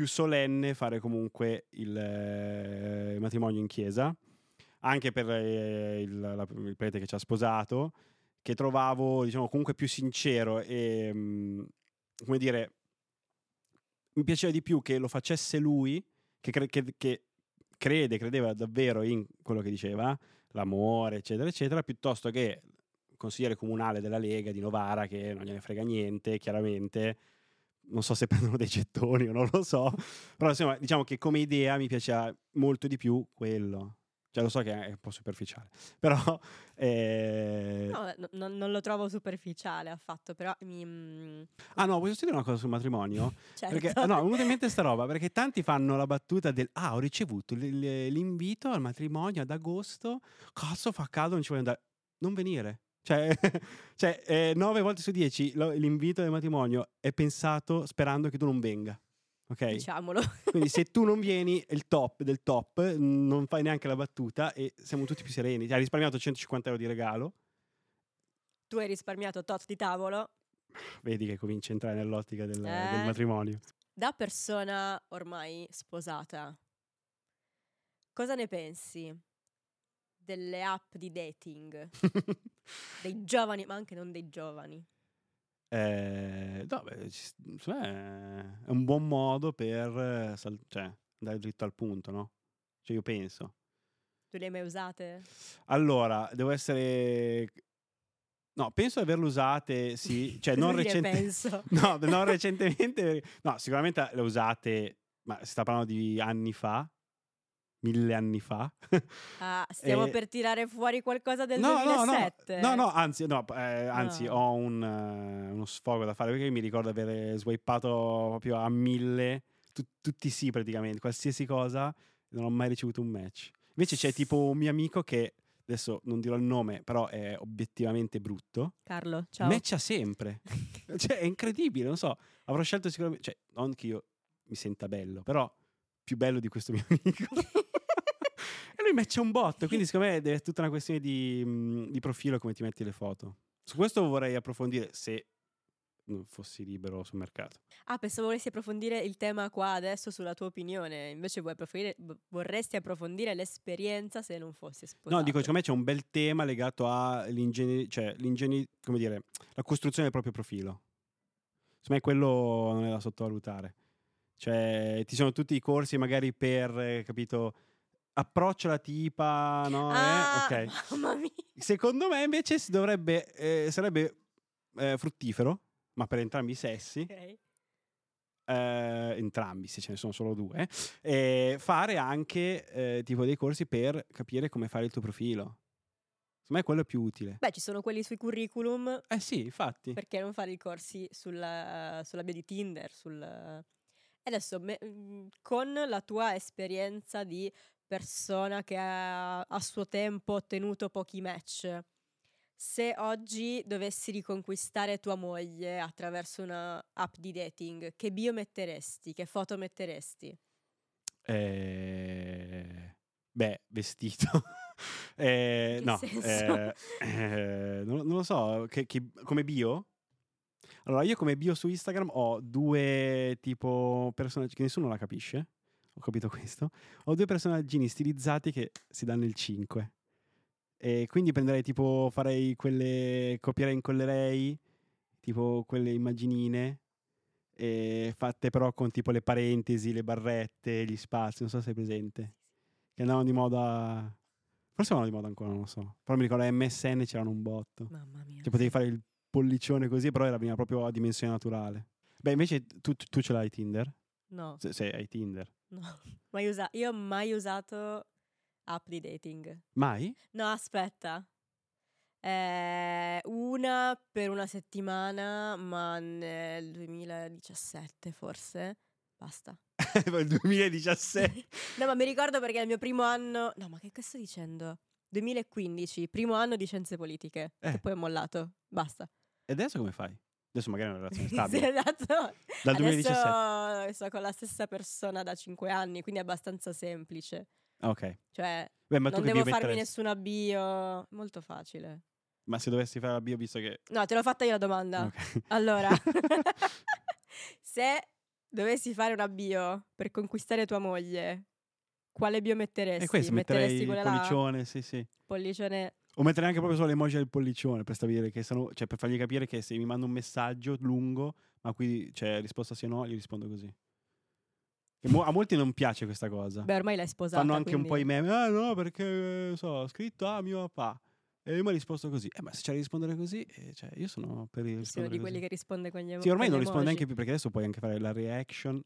[0.00, 4.16] più solenne fare comunque il, eh, matrimonio in chiesa,
[4.78, 7.92] anche per eh, il, la- il prete che ci ha sposato,
[8.40, 11.60] che trovavo diciamo comunque più sincero e mm,
[12.24, 12.72] come dire
[14.14, 16.02] mi piaceva di più che lo facesse lui,
[16.40, 17.22] che, cre- che- che
[17.76, 20.18] crede, credeva davvero in quello che diceva,
[20.52, 22.62] l'amore, eccetera, eccetera, piuttosto che
[23.18, 27.18] consigliere comunale della Lega di Novara, che non gliene frega niente, chiaramente.
[27.90, 29.92] Non so se prendono dei gettoni o non lo so,
[30.36, 33.96] però insomma, diciamo che come idea mi piaceva molto di più quello.
[34.32, 35.66] Cioè, lo so che è un po' superficiale,
[35.98, 36.38] però
[36.76, 40.84] eh, No, no- non- non lo trovo superficiale affatto, però mi...
[40.84, 41.42] mm,
[41.74, 43.32] Ah no, posso dire una cosa sul matrimonio?
[43.54, 43.74] certo.
[43.76, 46.52] Perché ah, no, mi è venuta in mente sta roba, perché tanti fanno la battuta
[46.52, 50.20] del ah, ho ricevuto l'invito al matrimonio ad agosto,
[50.52, 51.82] cazzo fa caldo, non ci voglio andare.
[52.18, 52.80] Non venire.
[53.02, 53.30] Cioè,
[53.96, 58.44] cioè eh, 9 volte su 10 lo- l'invito del matrimonio è pensato sperando che tu
[58.46, 58.98] non venga.
[59.50, 59.64] Ok?
[59.72, 60.20] Diciamolo.
[60.44, 64.52] Quindi se tu non vieni, è il top del top, non fai neanche la battuta
[64.52, 65.66] e siamo tutti più sereni.
[65.70, 67.32] Hai risparmiato 150 euro di regalo,
[68.68, 70.30] tu hai risparmiato tot di tavolo.
[71.02, 72.90] vedi che cominci a entrare nell'ottica del, Eh.
[72.92, 73.58] del matrimonio.
[73.92, 76.56] Da persona ormai sposata,
[78.12, 79.12] cosa ne pensi
[80.34, 81.90] delle app di dating?
[83.02, 84.84] Dei giovani, ma anche non dei giovani.
[85.72, 87.08] Eh, no, beh,
[87.74, 92.32] è un buon modo per sal- cioè, andare dritto al punto, no?
[92.82, 93.54] Cioè io penso.
[94.30, 95.22] Tu le hai mai usate?
[95.66, 97.48] Allora, devo essere...
[98.52, 100.40] No, penso di averle usate, sì.
[100.40, 101.32] Cioè, non, recente-
[101.70, 103.22] no, non recentemente.
[103.42, 106.88] No, sicuramente le usate, ma si sta parlando di anni fa,
[107.80, 108.70] mille anni fa.
[109.38, 112.60] Ah, stiamo Eh, per tirare fuori qualcosa del no, no, no, 2007.
[112.60, 114.34] no, no, anzi, no, eh, anzi No.
[114.34, 117.88] ho un, eh, uno sfogo da fare perché mi ricordo di aver swipato
[118.28, 121.94] proprio a mille, tu- tutti sì praticamente, qualsiasi cosa,
[122.30, 123.50] non ho mai ricevuto un match.
[123.74, 128.20] Invece c'è tipo un mio amico che, adesso non dirò il nome, però è obiettivamente
[128.20, 129.48] brutto, Carlo, ciao.
[129.48, 130.40] matcha sempre.
[130.98, 134.04] cioè è incredibile, non so, avrò scelto sicuramente, cioè non che io
[134.48, 135.50] mi senta bello, però
[136.04, 137.24] più bello di questo mio amico.
[138.80, 142.38] E lui matcha un botto, quindi secondo me è tutta una questione di, di profilo
[142.38, 143.36] come ti metti le foto.
[143.62, 145.26] Su questo vorrei approfondire se
[146.10, 147.58] non fossi libero sul mercato.
[147.84, 151.10] Ah, pensavo volessi approfondire il tema qua adesso sulla tua opinione.
[151.10, 151.96] Invece vuoi approfondire,
[152.28, 155.14] vorresti approfondire l'esperienza se non fossi sposato.
[155.14, 159.22] No, dico, secondo me c'è un bel tema legato all'ingegneria, cioè l'ingegneria, come dire,
[159.54, 160.82] la costruzione del proprio profilo.
[161.80, 163.74] Secondo me quello non è da sottovalutare.
[164.36, 167.54] Cioè, ti sono tutti i corsi magari per, eh, capito,
[168.14, 169.90] approccio la tipa, no?
[169.92, 170.66] Eh, Ah, ok.
[171.00, 171.30] mamma mia.
[171.56, 174.16] Secondo me invece si dovrebbe, eh, sarebbe
[174.76, 175.60] eh, fruttifero,
[175.94, 177.38] ma per entrambi i sessi, Ok.
[178.46, 180.68] eh, entrambi, se ce ne sono solo due,
[181.02, 182.64] eh, fare anche
[182.98, 185.58] eh, tipo dei corsi per capire come fare il tuo profilo.
[186.40, 187.36] Secondo me quello è più utile.
[187.38, 189.00] Beh, ci sono quelli sui curriculum.
[189.06, 189.92] Eh sì, infatti.
[189.92, 192.90] Perché non fare i corsi sulla, sulla bio di Tinder?
[192.90, 193.64] Sul...
[194.22, 197.50] Adesso, me- mm, con la tua esperienza di
[197.94, 201.76] persona che ha a suo tempo ottenuto pochi match,
[202.54, 209.12] se oggi dovessi riconquistare tua moglie attraverso una app di dating, che bio metteresti?
[209.12, 210.38] Che foto metteresti?
[211.26, 212.96] Eh,
[213.32, 214.26] beh, vestito.
[215.14, 216.72] Eh, no, eh,
[217.84, 219.88] non, non lo so, che- che- come bio?
[220.84, 225.48] Allora, io come bio su Instagram ho due tipo personaggi che nessuno la capisce.
[225.94, 226.70] Ho capito questo.
[227.04, 229.92] Ho due personaggini stilizzati che si danno il 5.
[230.76, 234.58] E quindi prenderei tipo, farei quelle, copierei e incollerei,
[235.20, 236.80] tipo quelle immaginine,
[238.16, 242.34] fatte però con tipo le parentesi, le barrette, gli spazi, non so se sei presente.
[242.94, 244.10] Che andavano di moda,
[244.72, 245.96] forse vanno di moda ancora, non lo so.
[246.02, 247.88] Però mi ricordo MSN c'erano un botto.
[247.90, 248.40] Mamma mia.
[248.42, 251.88] Che potevi fare il pollicione così, però era veniva proprio a dimensione naturale.
[252.16, 253.92] Beh, invece tu, tu- tu ce l'hai Tinder?
[254.28, 255.46] No, Se, se hai Tinder.
[255.70, 255.80] No.
[256.30, 258.06] Mai usa- io ho mai usato
[258.64, 259.58] app di dating.
[259.72, 260.16] Mai?
[260.32, 261.26] No, aspetta.
[262.20, 268.78] Eh, una per una settimana, ma nel 2017 forse.
[269.16, 269.58] Basta.
[270.06, 271.46] il 2017.
[271.78, 273.52] no, ma mi ricordo perché è il mio primo anno.
[273.56, 274.78] No, ma che sto dicendo?
[275.08, 277.54] 2015, primo anno di scienze politiche.
[277.58, 277.72] Eh.
[277.72, 278.52] Che poi ho mollato.
[278.68, 279.10] Basta.
[279.44, 280.16] E adesso come fai?
[280.52, 281.68] Adesso magari è una relazione Sì, stabile.
[281.70, 282.34] esatto.
[282.64, 283.28] Dal 2017.
[283.28, 287.48] Adesso sto con la stessa persona da 5 anni, quindi è abbastanza semplice.
[287.82, 288.18] Ok.
[288.32, 291.06] Cioè, Beh, ma non devo farmi nessuna bio.
[291.10, 292.02] Molto facile.
[292.44, 293.80] Ma se dovessi fare la bio, visto che...
[293.90, 295.04] No, te l'ho fatta io la domanda.
[295.04, 295.42] Ok.
[295.48, 295.88] Allora,
[297.60, 298.08] se
[298.48, 301.44] dovessi fare una bio per conquistare tua moglie,
[302.10, 303.04] quale bio metteresti?
[303.04, 304.16] E questo metteresti metterei il quella là?
[304.16, 305.06] pollicione, sì, sì.
[305.24, 305.94] Pollicione.
[306.16, 309.16] O metterei anche proprio solo l'emoji del pollicione per stabilire che sono, cioè per fargli
[309.16, 313.06] capire che se mi manda un messaggio lungo, ma qui c'è risposta sì o no,
[313.06, 313.72] gli rispondo così.
[315.08, 316.62] Mo- a molti non piace questa cosa.
[316.62, 317.40] Beh, ormai l'hai sposata.
[317.40, 318.34] Fanno anche un po' i quindi- meme.
[318.34, 321.00] Ah no, perché eh, so, ho scritto a mio papà.
[321.42, 322.28] E io mi ha risposto così.
[322.30, 325.20] Eh, ma se c'è da rispondere così, eh, cioè, io sono per Sono rispondere di
[325.20, 325.40] quelli così.
[325.40, 326.84] che risponde con gli emo- Sì, ormai non risponde emoji.
[326.84, 328.78] neanche più perché adesso puoi anche fare la reaction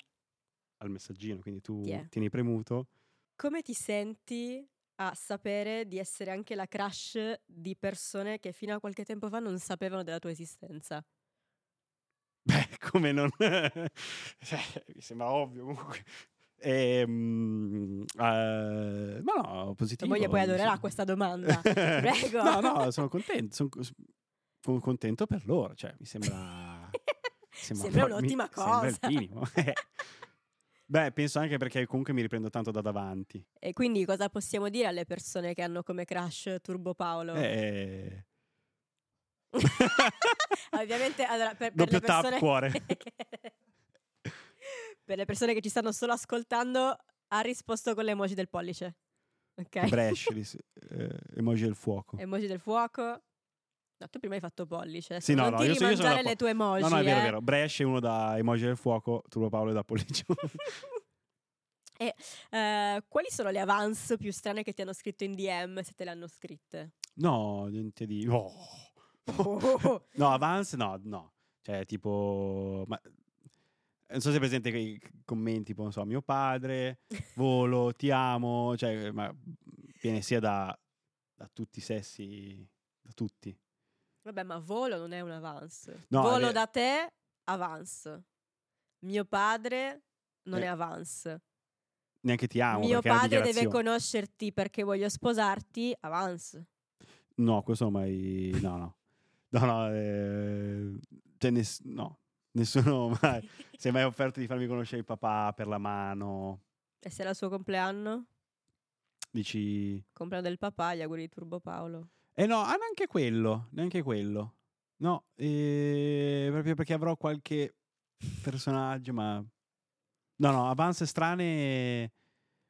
[0.78, 2.06] al messaggino, quindi tu Yeah.
[2.08, 2.86] tieni premuto.
[3.34, 4.64] Come ti senti
[4.96, 9.38] a sapere di essere anche la crush di persone che fino a qualche tempo fa
[9.38, 11.04] non sapevano della tua esistenza?
[12.42, 13.30] Beh, come non...
[13.38, 14.60] cioè,
[14.94, 16.04] mi sembra ovvio comunque.
[16.58, 20.12] Ehm, eh, ma no, Tua positivo.
[20.12, 20.80] moglie poi adorerà sì.
[20.80, 21.60] questa domanda.
[21.62, 22.42] Prego.
[22.42, 23.54] no, no, sono contento.
[23.54, 23.68] Sono,
[24.60, 25.74] sono contento per loro.
[25.74, 26.90] Cioè, mi sembra.
[27.50, 29.08] Sembra mi- un'ottima Sembra il cosa.
[29.08, 29.42] minimo.
[30.86, 33.44] Beh, penso anche perché comunque mi riprendo tanto da davanti.
[33.58, 37.34] E quindi cosa possiamo dire alle persone che hanno come crush Turbo Paolo?
[37.34, 38.26] Eh,
[40.72, 42.72] Ovviamente allora, per, per Doppio le tap, persone cuore.
[45.04, 46.96] per le persone che ci stanno solo ascoltando
[47.28, 48.96] ha risposto con le emoji del pollice.
[49.54, 49.88] Ok?
[49.88, 50.56] Brescilis,
[50.90, 52.18] eh, emoji del fuoco.
[52.18, 53.22] Emoji del fuoco.
[53.96, 55.20] No, tu prima hai fatto pollice.
[55.20, 56.82] Sì, no, non no, ti io so- io sono le tue emoji.
[56.82, 57.20] No, no, è vero, eh.
[57.20, 57.40] è vero.
[57.40, 60.24] Brescia è uno da emoji del fuoco, Turbo Paolo è da pollice.
[61.96, 66.04] Eh, quali sono le avance più strane che ti hanno scritto in DM se te
[66.04, 66.94] le hanno scritte?
[67.14, 68.26] no, niente di...
[68.26, 68.50] Oh.
[69.36, 70.06] Oh.
[70.16, 71.32] No, Avance no, no.
[71.62, 72.84] Cioè, tipo...
[72.88, 73.00] Ma...
[74.08, 77.00] Non so se è presente quei commenti, tipo, non so, mio padre,
[77.34, 79.34] volo, ti amo, cioè, ma
[80.00, 80.78] viene sia da,
[81.34, 82.68] da tutti i sessi,
[83.00, 83.56] da tutti.
[84.24, 86.06] Vabbè, ma volo non è un avance.
[86.08, 87.12] No, volo è- da te,
[87.44, 88.22] avance.
[89.00, 90.02] Mio padre
[90.44, 91.42] non Eh, è avance.
[92.20, 92.78] Neanche ti amo.
[92.86, 96.66] Mio padre deve conoscerti perché voglio sposarti, avance.
[97.36, 98.50] No, questo mai...
[98.62, 98.96] No, no.
[99.50, 100.98] No, no, eh,
[101.36, 102.18] cioè, ness- no.
[102.52, 103.46] Nessuno mai...
[103.76, 106.62] Si è mai offerto di farmi conoscere il papà per la mano?
[106.98, 108.24] E se era il suo compleanno?
[109.30, 110.02] Dici...
[110.14, 112.08] Compleanno del papà, gli auguri di Turbo Paolo.
[112.36, 114.54] Eh no, ah, neanche quello, neanche quello.
[114.96, 117.76] No, eh, proprio perché avrò qualche
[118.42, 119.44] personaggio, ma...
[120.36, 122.12] No, no, avance strane...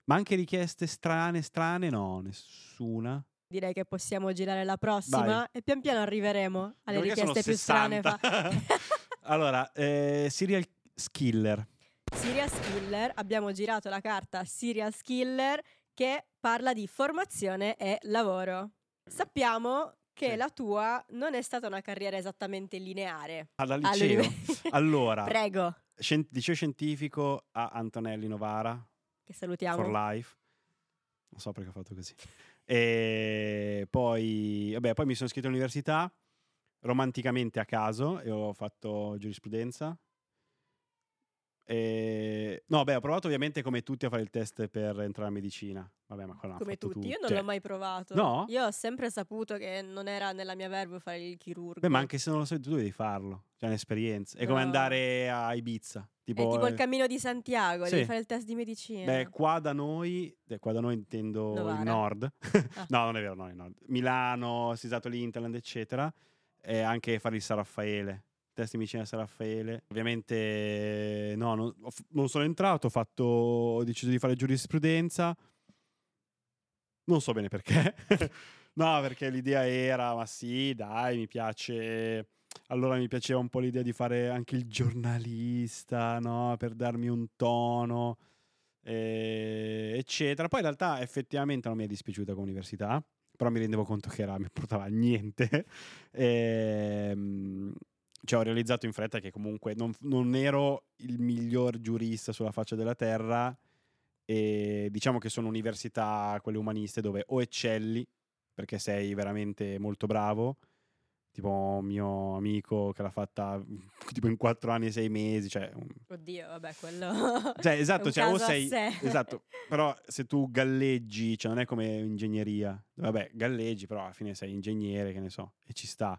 [0.05, 3.25] Ma anche richieste strane, strane, no, nessuna.
[3.47, 5.47] Direi che possiamo girare la prossima Vai.
[5.51, 8.03] e pian piano arriveremo alle Perché richieste più strane.
[8.03, 8.19] 60.
[8.19, 8.51] fa-
[9.33, 10.63] allora, eh, serial
[10.95, 11.67] skiller.
[12.15, 15.61] Serial Skiller, abbiamo girato la carta Serial Skiller
[15.95, 18.73] che parla di formazione e lavoro.
[19.05, 20.37] Sappiamo che Sì.
[20.37, 23.51] la tua non è stata una carriera esattamente lineare.
[23.57, 24.23] Alla liceo.
[24.75, 28.83] Allora, Prego, scien- liceo scientifico a Antonelli Novara,
[29.23, 29.83] che salutiamo.
[29.83, 30.37] for life.
[31.31, 32.15] Non so perché ho fatto così.
[32.65, 36.13] E poi, vabbè, poi mi sono iscritto all'università
[36.81, 39.99] romanticamente a caso e ho fatto giurisprudenza.
[41.67, 42.63] E...
[42.67, 45.91] No, beh, ho provato ovviamente come tutti a fare il test per entrare a medicina.
[46.07, 48.15] Vabbè, ma Come tutti, io non cioè- l'ho mai provato.
[48.15, 48.45] No?
[48.49, 51.81] Io ho sempre saputo che non era nella mia verbo fare il chirurgo.
[51.81, 53.45] Beh, ma anche se non lo sai, tu devi farlo.
[53.57, 54.37] C'è un'esperienza.
[54.39, 54.65] È come No.
[54.67, 56.09] andare a Ibiza.
[56.23, 58.05] Tipo, è tipo il eh, cammino di Santiago, devi sì.
[58.05, 59.05] fare il test di medicina.
[59.05, 61.79] Beh, qua da noi, eh, qua da noi intendo Novara.
[61.79, 62.23] il nord.
[62.23, 62.87] Ah.
[62.89, 63.77] no, non è vero, no, il nord.
[63.89, 66.13] Milano, Sisato l'Interland, eccetera.
[66.63, 68.25] E anche fare il San Raffaele.
[68.55, 69.83] Test di medicina a San Raffaele.
[69.89, 71.75] Ovviamente, no, non,
[72.11, 75.37] non sono entrato, ho fatto, ho deciso di fare giurisprudenza.
[77.07, 77.95] Non so bene perché.
[78.75, 82.29] no, perché l'idea era, ma sì, dai, mi piace.
[82.69, 86.55] Allora mi piaceva un po' l'idea di fare anche il giornalista, no?
[86.57, 88.17] Per darmi un tono,
[88.83, 90.49] eh, eccetera.
[90.49, 93.05] Poi in realtà effettivamente non mi è dispiaciuta come università,
[93.37, 95.67] però mi rendevo conto che era, mi portava a niente.
[96.17, 97.75] Ehm,
[98.25, 102.77] cioè ho realizzato in fretta che comunque non, non ero il miglior giurista sulla faccia
[102.77, 103.57] della terra
[104.25, 108.07] e diciamo che sono università, quelle umaniste, dove o eccelli
[108.55, 110.59] perché sei veramente molto bravo,
[111.33, 113.61] tipo mio amico che l'ha fatta
[114.13, 115.71] tipo in quattro anni e sei mesi, cioè,
[116.09, 117.13] Oddio, vabbè, quello...
[117.61, 118.71] cioè esatto, cioè o sei
[119.03, 124.35] esatto, però se tu galleggi, cioè non è come ingegneria, vabbè, galleggi, però alla fine
[124.35, 126.19] sei ingegnere, che ne so, e ci sta.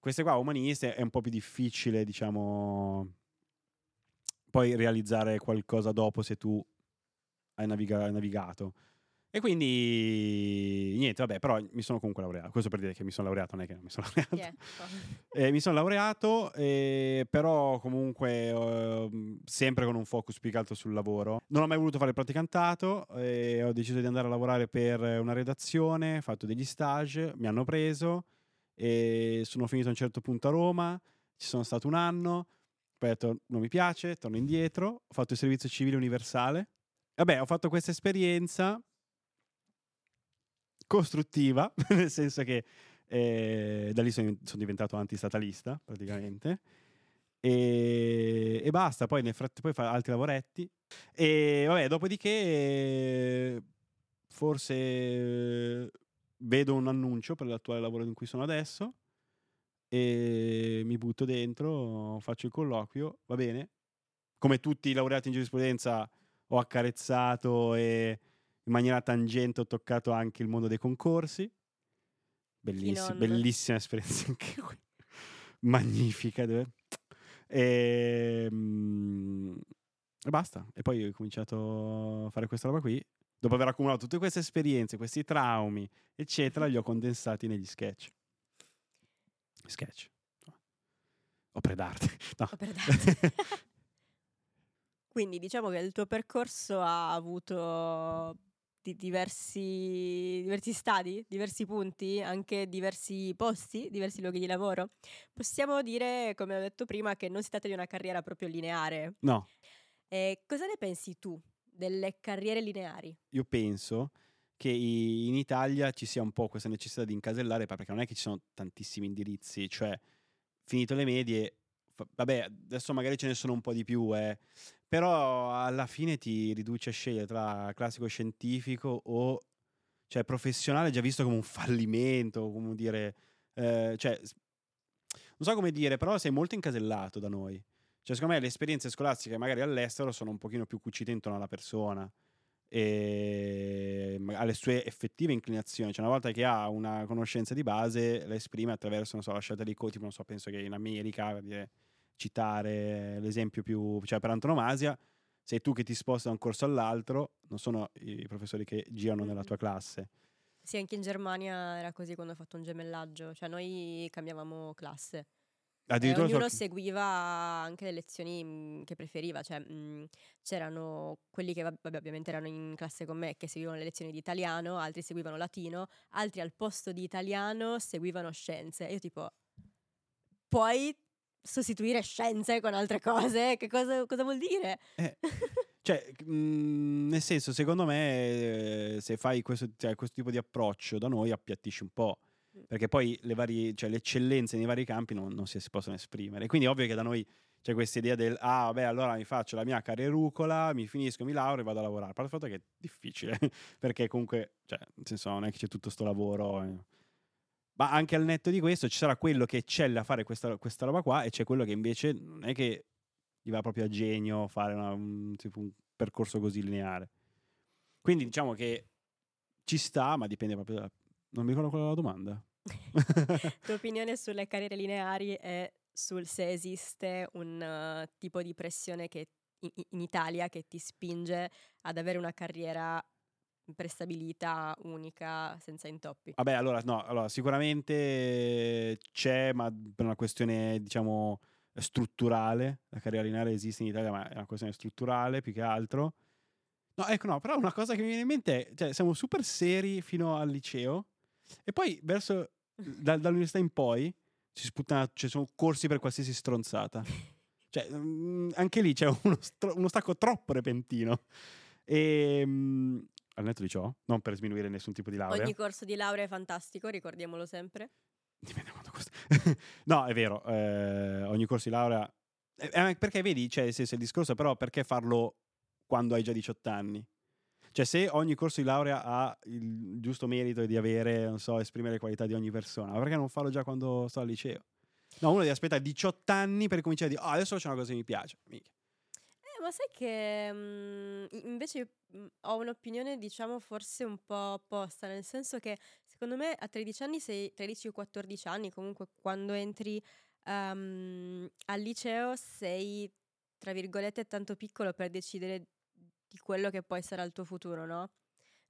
[0.00, 3.06] Queste qua umaniste è un po' più difficile, diciamo,
[4.50, 6.64] poi realizzare qualcosa dopo se tu
[7.56, 8.72] hai, naviga- hai navigato.
[9.32, 12.50] E quindi niente, vabbè, però mi sono comunque laureato.
[12.50, 14.36] Questo per dire che mi sono laureato, non è che non mi sono laureato.
[15.28, 15.44] È?
[15.44, 20.74] Eh, mi sono laureato, eh, però comunque eh, sempre con un focus più che altro
[20.74, 21.42] sul lavoro.
[21.48, 25.00] Non ho mai voluto fare il praticantato, eh, ho deciso di andare a lavorare per
[25.20, 28.24] una redazione, ho fatto degli stage, mi hanno preso
[28.80, 30.98] e sono finito a un certo punto a Roma,
[31.36, 32.46] ci sono stato un anno,
[32.96, 36.68] poi ho detto non mi piace, torno indietro, ho fatto il servizio civile universale.
[37.14, 38.82] Vabbè, ho fatto questa esperienza
[40.86, 42.64] costruttiva, nel senso che
[43.12, 46.60] e da lì sono, sono diventato antistatalista praticamente.
[47.40, 50.68] E, e basta, poi nel frattempo fa altri lavoretti.
[51.12, 53.62] E vabbè, dopodiché eh,
[54.28, 55.90] forse eh,
[56.42, 58.94] vedo un annuncio per l'attuale lavoro in cui sono adesso
[59.92, 63.70] e mi butto dentro, faccio il colloquio, va bene.
[64.38, 66.08] Come tutti i laureati in giurisprudenza
[66.46, 68.20] ho accarezzato e
[68.62, 71.50] in maniera tangente ho toccato anche il mondo dei concorsi.
[72.60, 73.18] Bellissima, non?
[73.18, 74.78] bellissima esperienza anche qui.
[75.60, 76.44] Magnifica.
[77.48, 79.56] E, mm,
[80.22, 80.64] e basta.
[80.72, 83.04] E poi ho cominciato a fare questa roba qui.
[83.40, 88.08] Dopo aver accumulato tutte queste esperienze, questi traumi, eccetera, li ho condensati negli sketch.
[89.66, 90.10] Sketch.
[91.52, 92.18] Opere d'arte.
[92.38, 92.48] No.
[92.52, 93.32] Opere d'arte.
[95.08, 98.36] Quindi diciamo che il tuo percorso ha avuto
[98.80, 104.90] di- diversi, diversi stadi, diversi punti, anche diversi posti, diversi luoghi di lavoro.
[105.32, 109.14] Possiamo dire, come ho detto prima, che non si tratta di una carriera proprio lineare.
[109.20, 109.48] no,
[110.08, 111.40] E cosa ne pensi tu
[111.80, 113.16] delle carriere lineari?
[113.30, 114.10] io penso
[114.56, 118.14] che in Italia ci sia un po' questa necessità di incasellare, perché non è che
[118.14, 119.98] ci sono tantissimi indirizzi, cioè
[120.64, 121.54] finito le medie,
[121.94, 124.38] fa- vabbè, adesso magari ce ne sono un po' di più, eh,
[124.86, 129.40] però alla fine ti riduce a scegliere tra classico scientifico o
[130.08, 133.14] cioè professionale già visto come un fallimento, come dire,
[133.54, 137.62] eh, cioè non so come dire, però sei molto incasellato da noi.
[138.10, 141.46] Cioè, secondo me le esperienze scolastiche magari all'estero sono un pochino più cucite intorno alla
[141.46, 142.10] persona
[142.66, 145.92] e ma- alle sue effettive inclinazioni.
[145.92, 149.38] Cioè, una volta che ha una conoscenza di base, la esprime attraverso, non so, la
[149.38, 151.70] scelta dei codi, tipo, non so, penso che in America, per dire,
[152.16, 154.98] citare l'esempio più, cioè per antonomasia,
[155.44, 159.22] sei tu che ti sposti da un corso all'altro, non sono i professori che girano
[159.24, 160.08] nella tua classe.
[160.60, 165.26] Sì, anche in Germania era così quando ho fatto un gemellaggio, cioè noi cambiavamo classe.
[165.90, 170.06] E Addirittura so ognuno che- seguiva anche le lezioni mh, che preferiva, cioè mh,
[170.40, 174.18] c'erano quelli che vabbè, ovviamente erano in classe con me che seguivano le lezioni di
[174.18, 178.84] italiano, altri seguivano latino, altri al posto di italiano seguivano scienze.
[178.84, 179.32] Io tipo,
[180.48, 180.96] puoi
[181.42, 183.56] sostituire scienze con altre cose?
[183.56, 184.78] Che cosa, cosa vuol dire?
[184.94, 185.16] Eh,
[185.82, 190.98] Cioè, mh, nel senso, secondo me, eh, se fai questo, cioè, questo tipo di approccio
[190.98, 192.18] da noi, appiattisci un po'.
[192.66, 195.94] Perché poi le, varie, cioè, le eccellenze nei vari campi non, non si, si possono
[195.96, 196.46] esprimere.
[196.46, 197.26] Quindi è ovvio che da noi
[197.62, 201.32] c'è questa idea del ah, vabbè, allora mi faccio la mia carrierucola, mi finisco, mi
[201.32, 202.12] laureo e vado a lavorare.
[202.12, 203.38] Parte il fatto che è difficile,
[203.78, 206.62] perché comunque, cioè, nel senso, non è che c'è tutto sto lavoro.
[206.62, 206.84] eh.
[207.74, 210.84] Ma anche al netto di questo ci sarà quello che eccelle a fare questa, questa
[210.86, 212.84] roba qua e c'è quello che invece non è che
[213.42, 217.10] gli va proprio a genio fare una- un, tipo un percorso così lineare.
[218.00, 218.86] Quindi diciamo che
[219.64, 220.90] ci sta, ma dipende proprio da...
[221.30, 222.44] Non mi ricordo qual era la domanda.
[223.62, 229.28] Tua opinione sulle carriere lineari e sul se esiste un eh, tipo di pressione che
[229.60, 231.50] in, in Italia che ti spinge
[231.82, 233.02] ad avere una carriera
[233.74, 236.32] prestabilita, unica, senza intoppi.
[236.34, 241.40] Vabbè, allora, no, allora, sicuramente c'è, ma per una questione, diciamo,
[241.74, 242.80] strutturale.
[242.88, 246.14] La carriera lineare esiste in Italia, ma è una questione strutturale più che altro.
[246.94, 249.44] No, ecco, no, però una cosa che mi viene in mente è, cioè, siamo super
[249.44, 251.06] seri fino al liceo
[251.64, 254.14] e poi verso, da- dall'università in poi,
[254.52, 257.02] ci, sputtana- ci sono corsi per qualsiasi stronzata.
[257.70, 261.22] Cioè, mm, anche lì c'è uno, stro- uno stacco troppo repentino.
[261.84, 262.98] E, mm,
[263.34, 265.44] al netto di ciò, non per sminuire nessun tipo di laurea.
[265.44, 267.90] Ogni corso di laurea è fantastico, ricordiamolo sempre.
[268.40, 269.10] Dipende quanto costa.
[269.84, 272.12] no, è vero, eh, ogni corso di laurea...
[272.56, 275.36] eh, eh, perché vedi, cioè, il discorso però perché farlo
[275.86, 277.06] quando hai già 18 anni?
[277.72, 281.94] Cioè, se ogni corso di laurea ha il giusto merito di avere, non so, esprimere
[281.94, 284.64] le qualità di ogni persona, perché non farlo già quando sto al liceo?
[285.20, 287.90] No, uno deve aspettare 18 anni per cominciare a dire, ah, adesso faccio una cosa
[287.90, 288.36] che mi piace.
[288.44, 288.70] Mica.
[289.42, 295.06] Eh, ma sai che mm, i- invece mm, ho un'opinione, diciamo, forse un po' opposta,
[295.06, 299.52] nel senso che secondo me a 13 anni sei 13 o 14 anni, comunque quando
[299.52, 300.02] entri
[300.44, 303.10] ehm, al liceo sei,
[303.58, 305.66] tra virgolette, tanto piccolo per decidere
[306.30, 308.08] di quello che poi sarà il tuo futuro, no?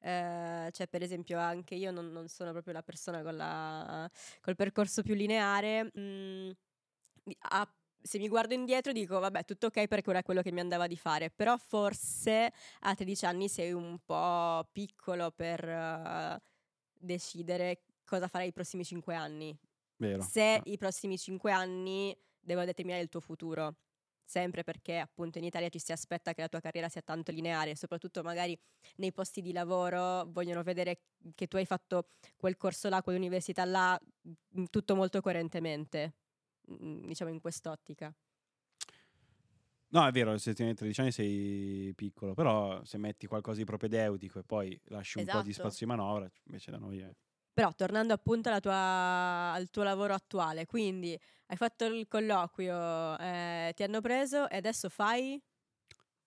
[0.00, 4.56] Eh, cioè, per esempio, anche io non, non sono proprio la persona con la, col
[4.56, 5.84] percorso più lineare.
[5.98, 6.50] mm,
[7.22, 7.70] di- a-
[8.02, 10.86] se mi guardo indietro dico, vabbè, tutto ok perché ora è quello che mi andava
[10.86, 16.40] di fare, però forse a 13 anni sei un po' piccolo per eh,
[16.98, 19.54] decidere cosa farai i prossimi 5 anni.
[19.96, 20.22] Vero.
[20.22, 20.62] Se No.
[20.64, 23.76] i prossimi 5 anni devono determinare il tuo futuro.
[24.30, 27.74] Sempre perché appunto in Italia ci si aspetta che la tua carriera sia tanto lineare,
[27.74, 28.56] soprattutto magari
[28.98, 31.00] nei posti di lavoro vogliono vedere
[31.34, 34.00] che tu hai fatto quel corso là, quell'università là,
[34.56, 36.14] mm, tutto molto coerentemente,
[36.70, 38.14] mm, diciamo in quest'ottica.
[39.92, 44.38] No, è vero, se tieni 13 anni sei piccolo, però se metti qualcosa di propedeutico
[44.38, 45.68] e poi lasci un po' di Esatto.
[45.68, 47.12] spazio di manovra, invece da noi è...
[47.52, 53.82] Però tornando appunto tua- al tuo lavoro attuale, quindi hai fatto il colloquio, eh, ti
[53.82, 55.40] hanno preso e adesso fai?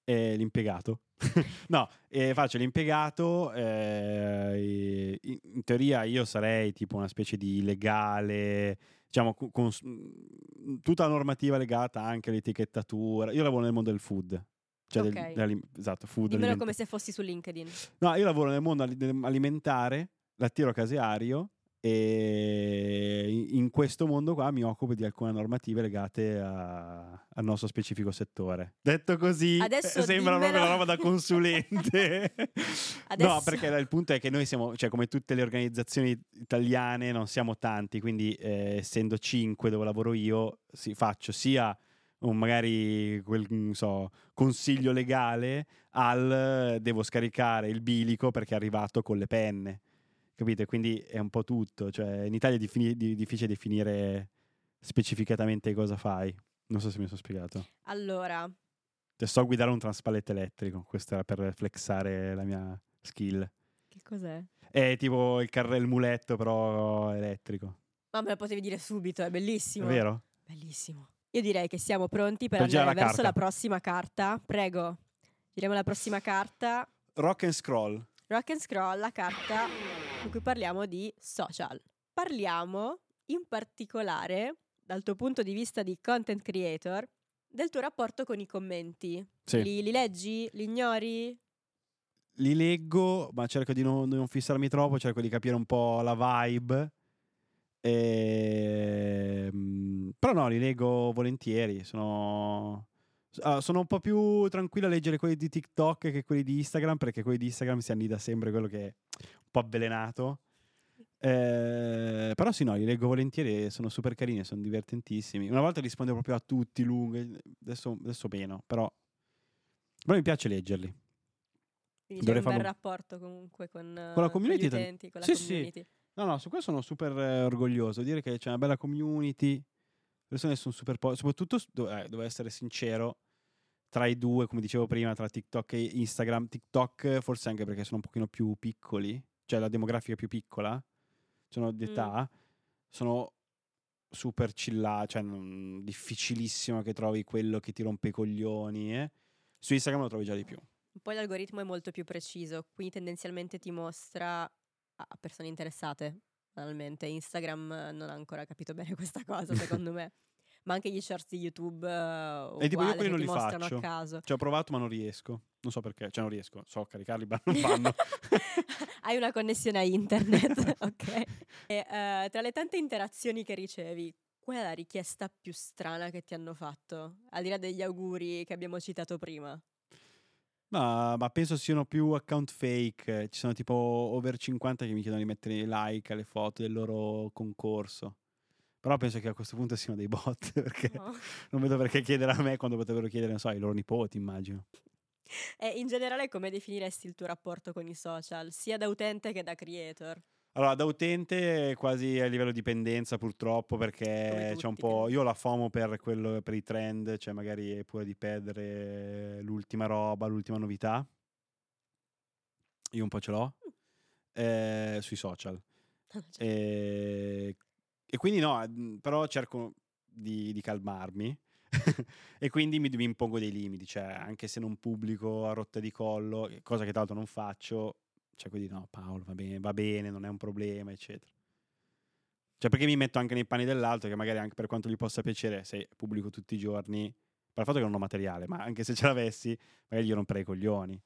[0.06, 1.00] eh, l'impiegato.
[1.70, 3.54] no, eh, faccio l'impiegato.
[3.54, 11.04] eh, in, teoria io sarei tipo una specie di legale, diciamo, con, con mh, tutta
[11.04, 13.32] la normativa legata anche all'etichettatura.
[13.32, 14.44] Io lavoro nel mondo del food.
[14.88, 15.28] Cioè del- Ok.
[15.30, 16.32] dell'alim- esatto, food.
[16.32, 17.70] Dimmelo come se fossi su LinkedIn.
[18.00, 20.10] No, io lavoro nel mondo ali- del- alimentare,
[20.44, 27.44] lattiero caseario e in- questo mondo qua mi occupo di alcune normative legate a- al
[27.44, 28.76] nostro specifico settore.
[28.82, 30.64] Detto così, Adesso eh, sembra proprio dimmelo.
[30.66, 32.34] una roba da consulente.
[32.38, 32.48] no,
[33.08, 37.28] Adesso- perché il punto è che noi siamo, cioè come tutte le organizzazioni italiane, non
[37.28, 41.76] siamo tanti, quindi eh, essendo cinque dove lavoro io, sì, faccio sia
[42.20, 45.66] un magari quel non so, consiglio legale
[45.96, 49.82] al devo scaricare il bilico perché è arrivato con le penne.
[50.36, 50.66] Capite?
[50.66, 51.92] Quindi è un po' tutto.
[51.92, 54.30] Cioè, in Italia è difini- di- difficile definire
[54.80, 56.36] specificatamente cosa fai.
[56.68, 57.66] Non so se mi sono spiegato.
[57.84, 58.50] Allora,
[59.16, 60.84] Cioè, so guidare un transpalletto elettrico.
[60.84, 63.48] Questo era per flexare la mia skill.
[63.88, 64.44] che cos'è?
[64.72, 67.76] È tipo il carrello muletto, però elettrico.
[68.12, 69.86] Ma me lo potevi dire subito, è È bellissimo.
[69.88, 70.24] vero?
[70.44, 71.10] Bellissimo.
[71.32, 73.40] Io direi che siamo pronti per, Per girare andare la verso carta.
[73.40, 74.42] la prossima carta.
[74.44, 74.98] Prego.
[75.54, 76.88] Giriamo la prossima carta.
[77.14, 78.04] Rock and scroll.
[78.28, 79.68] Rock and Scroll, la carta
[80.24, 81.80] in cui parliamo di social.
[82.14, 87.06] Parliamo in particolare, dal tuo punto di vista di content creator,
[87.48, 89.26] del tuo rapporto con i commenti.
[89.44, 89.62] Sì.
[89.62, 90.50] Li, li leggi?
[90.54, 91.38] Li ignori?
[92.38, 96.16] li leggo, ma cerco di non, non fissarmi troppo, cerco di capire un po' la
[96.16, 96.92] vibe.
[97.82, 98.84] Ehm,
[100.18, 101.84] però no, li leggo volentieri.
[101.84, 102.88] Sono,
[103.42, 106.98] ah, sono un po' più tranquillo a leggere quelli di TikTok che quelli di Instagram,
[106.98, 110.40] perché quelli di Instagram si annida sempre quello che è un po' avvelenato.
[111.20, 115.50] Eh, però sì, no, li leggo volentieri e sono super carini, sono divertentissimi.
[115.50, 118.92] Una volta rispondevo proprio a tutti lunghi, adesso, adesso meno, però,
[120.04, 120.94] però mi piace leggerli.
[122.06, 124.80] Quindi Dovrei c'è un bel farlo- rapporto comunque con, eh, Con la community gli tan-
[124.82, 125.48] utenti, con la Sì, sì.
[125.48, 125.86] community.
[126.16, 128.04] No, no, su questo sono super eh, orgoglioso.
[128.04, 129.64] Dire che c'è una bella community.
[130.34, 131.58] Persone sono super po- soprattutto
[131.92, 133.20] eh, devo essere sincero.
[133.88, 137.98] Tra i due, come dicevo prima, tra TikTok e Instagram, TikTok forse anche perché sono
[137.98, 140.84] un pochino più piccoli, cioè la demografica è più piccola,
[141.48, 141.90] sono di Mm.
[141.90, 142.32] età,
[142.90, 143.34] sono
[144.10, 148.96] super chillati, cioè non- difficilissimo che trovi quello che ti rompe i coglioni.
[148.98, 149.12] eh.
[149.60, 150.58] Su Instagram lo trovi già di più.
[151.00, 154.42] Poi l'algoritmo è molto più preciso, quindi tendenzialmente ti mostra
[154.96, 156.22] a persone interessate,
[156.54, 157.06] banalmente.
[157.08, 160.12] Instagram non ha ancora capito bene questa cosa, secondo me.
[160.66, 163.76] Ma anche gli shorts di YouTube eh, E tipo io uguale, quelli non li faccio.
[163.76, 164.22] a caso.
[164.22, 165.42] Ci ho provato ma non riesco.
[165.60, 167.94] Non so perché, cioè non riesco, so caricarli ma non fanno.
[169.02, 171.08] Hai una connessione a internet, ok?
[171.68, 176.22] E, eh, tra le tante interazioni che ricevi, qual è la richiesta più strana che
[176.24, 177.18] ti hanno fatto?
[177.32, 179.60] Al di là degli auguri che abbiamo citato prima.
[180.74, 183.30] Ma, ma penso siano più account fake.
[183.30, 187.30] Ci sono tipo over 50 che mi chiedono di mettere like alle foto del loro
[187.32, 188.16] concorso.
[188.80, 191.14] Però penso che a questo punto siano dei bot, perché No.
[191.52, 194.66] non vedo perché chiedere a me quando potrebbero chiedere, non so, ai loro nipoti, immagino.
[195.58, 199.44] E in generale come definiresti il tuo rapporto con i social, sia da utente che
[199.44, 200.22] da creator?
[200.56, 205.10] Allora, da utente quasi a livello dipendenza purtroppo perché c'è un po'...
[205.10, 209.88] Io la FOMO per, quello, per i trend, cioè magari è pure di perdere l'ultima
[209.88, 211.04] roba, l'ultima novità.
[212.92, 213.54] Io un po' ce l'ho.
[214.34, 215.60] eh, sui social.
[216.30, 217.56] Cioè, E,
[218.06, 219.74] e quindi no, mh, però cerco
[220.06, 221.36] di, di calmarmi
[222.38, 225.90] e quindi mi, mi impongo dei limiti, cioè anche se non pubblico a rotta di
[225.90, 227.96] collo, cosa che tra l'altro non faccio,
[228.36, 231.32] cerco di no Paolo va bene, va bene, non è un problema, eccetera.
[232.58, 235.22] Cioè perché mi metto anche nei panni dell'altro che magari anche per quanto gli possa
[235.22, 238.84] piacere, se pubblico tutti i giorni, per il fatto che non ho materiale, ma anche
[238.84, 239.58] se ce l'avessi,
[239.90, 241.02] magari gli romperei i coglioni.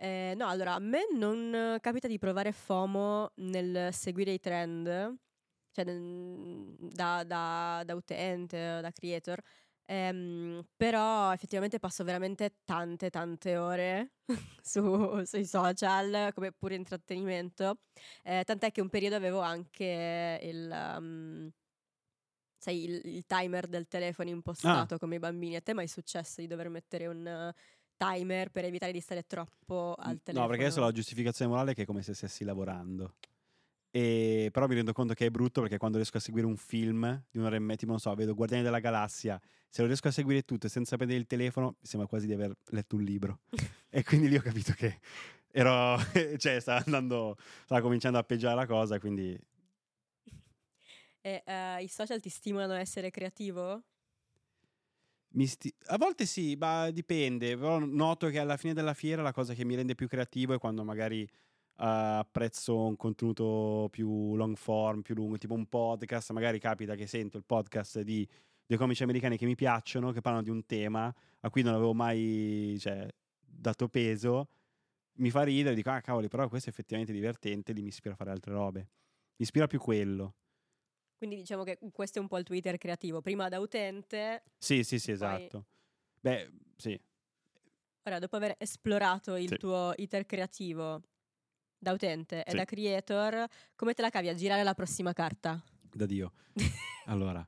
[0.00, 5.16] Eh, no, allora a me non capita di provare FOMO nel seguire i trend,
[5.72, 9.42] cioè da, da- da utente, da creator,
[9.88, 14.14] ehm, però effettivamente passo veramente tante, tante ore
[14.62, 17.80] su- sui social, come pure intrattenimento,
[18.22, 20.70] eh, tant'è che un periodo avevo anche il...
[20.98, 21.50] um,
[22.60, 25.54] Sai, il, il timer del telefono impostato come i bambini.
[25.56, 27.52] A te mai è successo di dover mettere un
[27.96, 30.42] timer per evitare di stare troppo al telefono?
[30.42, 33.16] No, perché adesso la giustificazione morale è che è come se stessi lavorando.
[33.90, 37.24] E, però mi rendo conto che è brutto perché quando riesco a seguire un film
[37.30, 40.10] di un'ora e mezza, tipo non so, vedo Guardiani della Galassia, se lo riesco a
[40.10, 43.40] seguire tutto e senza prendere il telefono, mi sembra quasi di aver letto un libro.
[43.88, 44.98] e quindi lì ho capito che
[45.50, 45.96] ero,
[46.36, 49.38] cioè stava andando, stava cominciando a peggiorare la cosa, quindi
[51.20, 53.82] E eh, i social ti stimolano a essere creativo?
[55.46, 57.56] Sti- a volte sì, ma dipende.
[57.56, 60.58] Però noto che alla fine della fiera la cosa che mi rende più creativo è
[60.58, 61.28] quando magari
[61.80, 66.32] apprezzo un contenuto più long form, più lungo, tipo un podcast.
[66.32, 68.26] Magari capita che sento il podcast di
[68.66, 71.94] dei comici americani che mi piacciono, che parlano di un tema a cui non avevo
[71.94, 73.08] mai cioè,
[73.40, 74.48] dato peso.
[75.18, 78.16] Mi fa ridere, dico, ah cavoli, però questo è effettivamente divertente, lì mi ispira a
[78.16, 78.80] fare altre robe.
[78.80, 80.34] Mi ispira più quello.
[81.16, 83.20] Quindi diciamo che questo è un po' il Twitter creativo.
[83.22, 85.64] Prima da utente, Sì, sì, sì, Poi- esatto.
[86.20, 87.00] Beh, sì.
[88.04, 89.56] ora dopo aver esplorato il Sì.
[89.56, 91.02] tuo iter creativo
[91.78, 92.56] da utente e Sì.
[92.56, 95.62] da creator, come te la cavi a girare la prossima carta?
[95.92, 96.32] Da Dio.
[97.06, 97.46] Allora,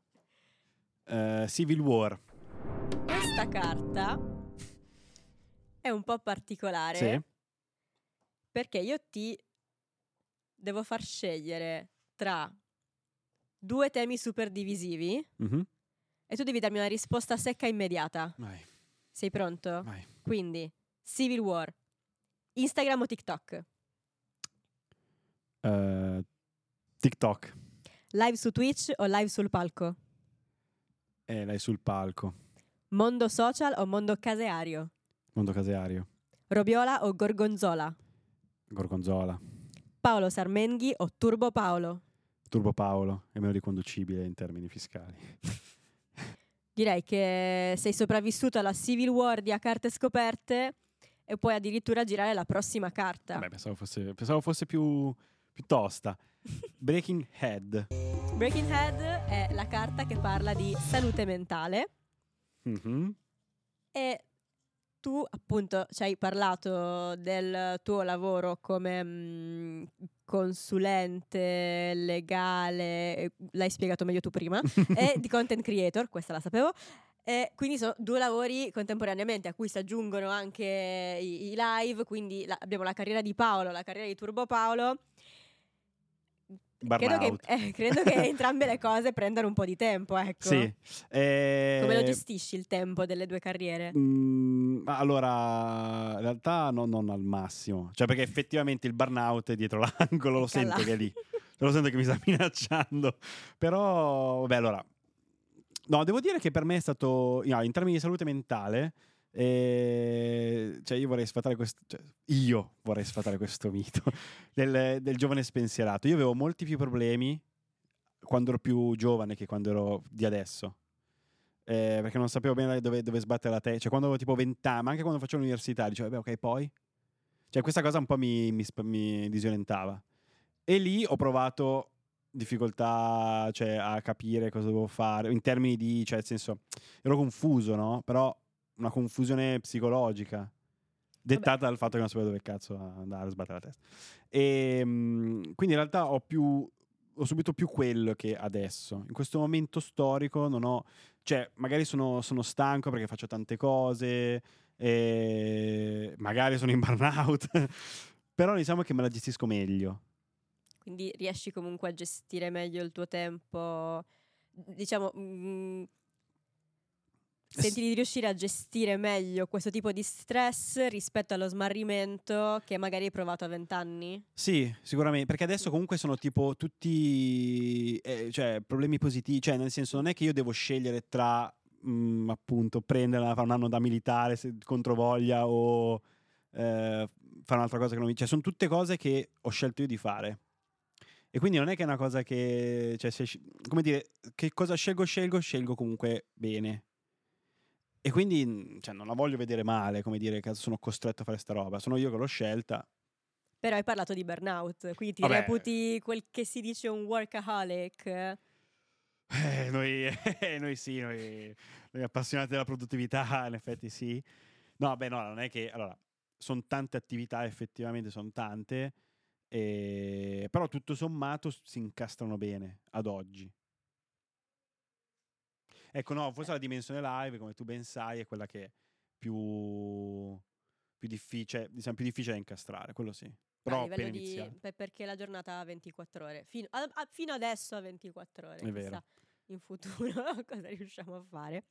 [1.05, 2.19] eh, Civil War.
[3.05, 4.19] Questa carta
[5.81, 7.21] è un po' particolare Sì.
[8.51, 9.39] perché io ti
[10.55, 12.51] devo far scegliere tra
[13.59, 15.67] due temi super divisivi Mhm.
[16.27, 18.33] e tu devi darmi una risposta secca e immediata.
[18.39, 18.59] Vai,
[19.11, 19.83] Sei pronto?
[19.83, 20.07] vai.
[20.23, 20.71] Quindi,
[21.03, 21.71] Civil War,
[22.55, 23.65] Instagram o TikTok?
[25.61, 26.25] Eh,
[26.99, 27.55] TikTok.
[28.13, 29.95] Live su Twitch o live sul palco?
[31.25, 32.35] Eh, lei sul palco.
[32.89, 34.91] Mondo social o mondo caseario?
[35.33, 36.07] Mondo caseario.
[36.49, 37.95] Robiola o Gorgonzola?
[38.69, 39.39] Gorgonzola.
[40.01, 42.01] Paolo Sarmenghi o Turbo Paolo?
[42.49, 43.27] Turbo Paolo.
[43.31, 45.17] È meno riconducibile in termini fiscali.
[46.73, 50.75] Direi che sei sopravvissuto alla Civil War di A Carte Scoperte
[51.25, 53.35] e puoi addirittura girare la prossima carta.
[53.35, 55.15] Vabbè, pensavo fosse, pensavo fosse più
[55.67, 56.17] tosta.
[56.79, 57.87] Breaking Head.
[58.35, 61.89] Breaking Head è la carta che parla di salute mentale
[62.63, 63.15] Mhm.
[63.93, 64.25] e
[65.01, 69.83] tu appunto ci hai parlato del tuo lavoro come mm,
[70.25, 74.61] consulente legale, eh, l'hai spiegato meglio tu prima,
[75.15, 76.73] e di content creator, questa la sapevo.
[77.23, 82.45] E quindi sono due lavori contemporaneamente a cui si aggiungono anche i, i live, quindi
[82.47, 84.97] la- abbiamo la carriera di Paolo, la carriera di Turbo Paolo.
[86.87, 90.49] Credo che, eh, credo che entrambe le cose prendano un po' di tempo, ecco.
[90.49, 90.73] Sì.
[91.11, 93.93] Eh, Come lo gestisci il tempo delle due carriere?
[93.97, 97.91] Mm, ma allora, in realtà no- non al massimo.
[97.93, 100.69] Cioè, perché effettivamente il burnout è dietro l'angolo, lo Cala.
[100.77, 101.13] sento che è lì.
[101.59, 103.17] Lo sento che mi sta minacciando.
[103.59, 104.85] Però, vabbè, allora.
[105.89, 108.93] No, devo dire che per me è stato, no, in termini di salute mentale,
[109.33, 114.03] eh, cioè io vorrei sfatare questo, cioè, io vorrei sfatare questo mito
[114.53, 116.09] del, del giovane spensierato.
[116.09, 117.41] Io avevo molti più problemi
[118.23, 120.77] quando ero più giovane che quando ero di adesso.
[121.65, 123.81] Eh, perché non sapevo bene dove, dove sbattere la testa.
[123.81, 126.71] Cioè, quando avevo tipo 20 anni, ma anche quando facevo l'università, dicevo, beh, ok, poi.
[127.49, 130.01] Cioè, questa cosa un po' mi, mi, mi disorientava.
[130.65, 131.91] E lì ho provato
[132.33, 136.61] difficoltà cioè, a capire cosa dovevo fare, in termini di, cioè, nel senso,
[137.03, 138.03] ero confuso, no?
[138.05, 138.37] Però
[138.81, 140.51] una confusione psicologica,
[141.23, 143.83] dettata dal fatto che non sapevo dove cazzo andare a sbattere la testa.
[144.29, 146.69] E mm, quindi in realtà ho più
[147.13, 149.05] ho subito più quello che adesso.
[149.07, 150.85] In questo momento storico non ho,
[151.23, 154.43] cioè, magari sono, sono stanco perché faccio tante cose,
[154.77, 157.47] e magari sono in burnout,
[158.35, 160.01] però diciamo che me la gestisco meglio.
[160.79, 164.03] Quindi riesci comunque a gestire meglio il tuo tempo,
[164.51, 165.83] diciamo, mm,
[167.53, 173.05] senti di riuscire a gestire meglio questo tipo di stress rispetto allo smarrimento che magari
[173.05, 174.23] hai provato a vent'anni?
[174.33, 179.97] Sì, sicuramente, perché adesso comunque sono tipo tutti eh, cioè, problemi positivi, cioè nel senso
[179.97, 181.53] non è che io devo scegliere tra
[181.87, 186.01] mm, appunto prenderla, fare un anno da militare se contro voglia o
[186.53, 187.09] eh,
[187.45, 188.15] fare un'altra cosa che non mi...
[188.15, 190.39] Cioè sono tutte cose che ho scelto io di fare.
[191.33, 193.25] E quindi non è che è una cosa che, cioè, se
[193.69, 196.85] come dire, che cosa scelgo, scelgo, scelgo comunque bene.
[198.03, 201.25] E quindi mm, cioè, non la voglio vedere male, come dire, che sono costretto a
[201.25, 201.79] fare sta roba.
[201.79, 202.87] Sono io che l'ho scelta.
[203.59, 205.37] Però hai parlato di burnout, quindi ti Vabbè.
[205.37, 208.39] reputi quel che si dice un workaholic.
[209.33, 210.09] Eh, noi,
[210.59, 211.55] noi sì, noi,
[211.93, 214.23] noi appassionati della produttività, in effetti sì.
[214.79, 215.71] No, beh, no, non è che...
[215.71, 215.97] Allora,
[216.37, 218.95] sono tante attività, effettivamente sono tante,
[219.49, 223.51] e- però tutto sommato si incastrano bene ad oggi.
[225.93, 228.73] Ecco, no, forse la dimensione live, come tu ben sai, è quella che è
[229.19, 230.39] più,
[230.97, 233.33] più difficile, diciamo, più difficile da incastrare, quello sì.
[233.63, 236.45] Però appena di, pe- perché la giornata ha 24 ore.
[236.49, 238.57] Fino, a- a- fino adesso ha 24 ore.
[238.57, 238.85] È vero.
[238.85, 239.05] chissà
[239.51, 240.13] in futuro
[240.47, 241.65] cosa riusciamo a fare.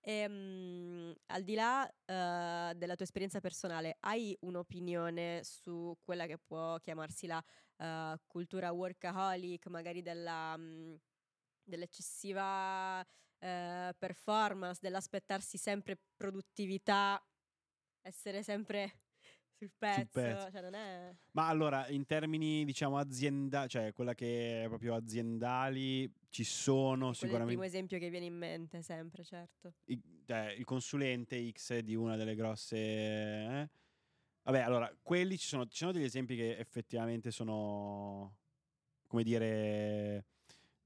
[0.00, 6.78] Ehm, al di là eh, della tua esperienza personale, hai un'opinione su quella che può
[6.78, 7.42] chiamarsi la
[7.78, 10.94] eh, cultura workaholic, magari della, mm,
[11.62, 13.04] dell'eccessiva
[13.42, 17.20] eh, performance, dell'aspettarsi sempre produttività,
[18.02, 19.00] essere sempre
[19.52, 20.50] sul pezzo, pezzo.
[20.50, 21.14] cioè non è...
[21.32, 27.10] Ma allora, in termini, diciamo, azienda, cioè quella che è proprio aziendali, ci sono è
[27.10, 27.52] il sicuramente...
[27.52, 29.74] primo esempio che viene in mente sempre, certo.
[29.86, 32.76] i- cioè, il consulente X di una delle grosse.
[32.76, 33.70] eh?
[34.44, 38.36] Vabbè, allora, quelli ci sono, ci sono degli esempi che effettivamente sono,
[39.06, 40.26] come dire,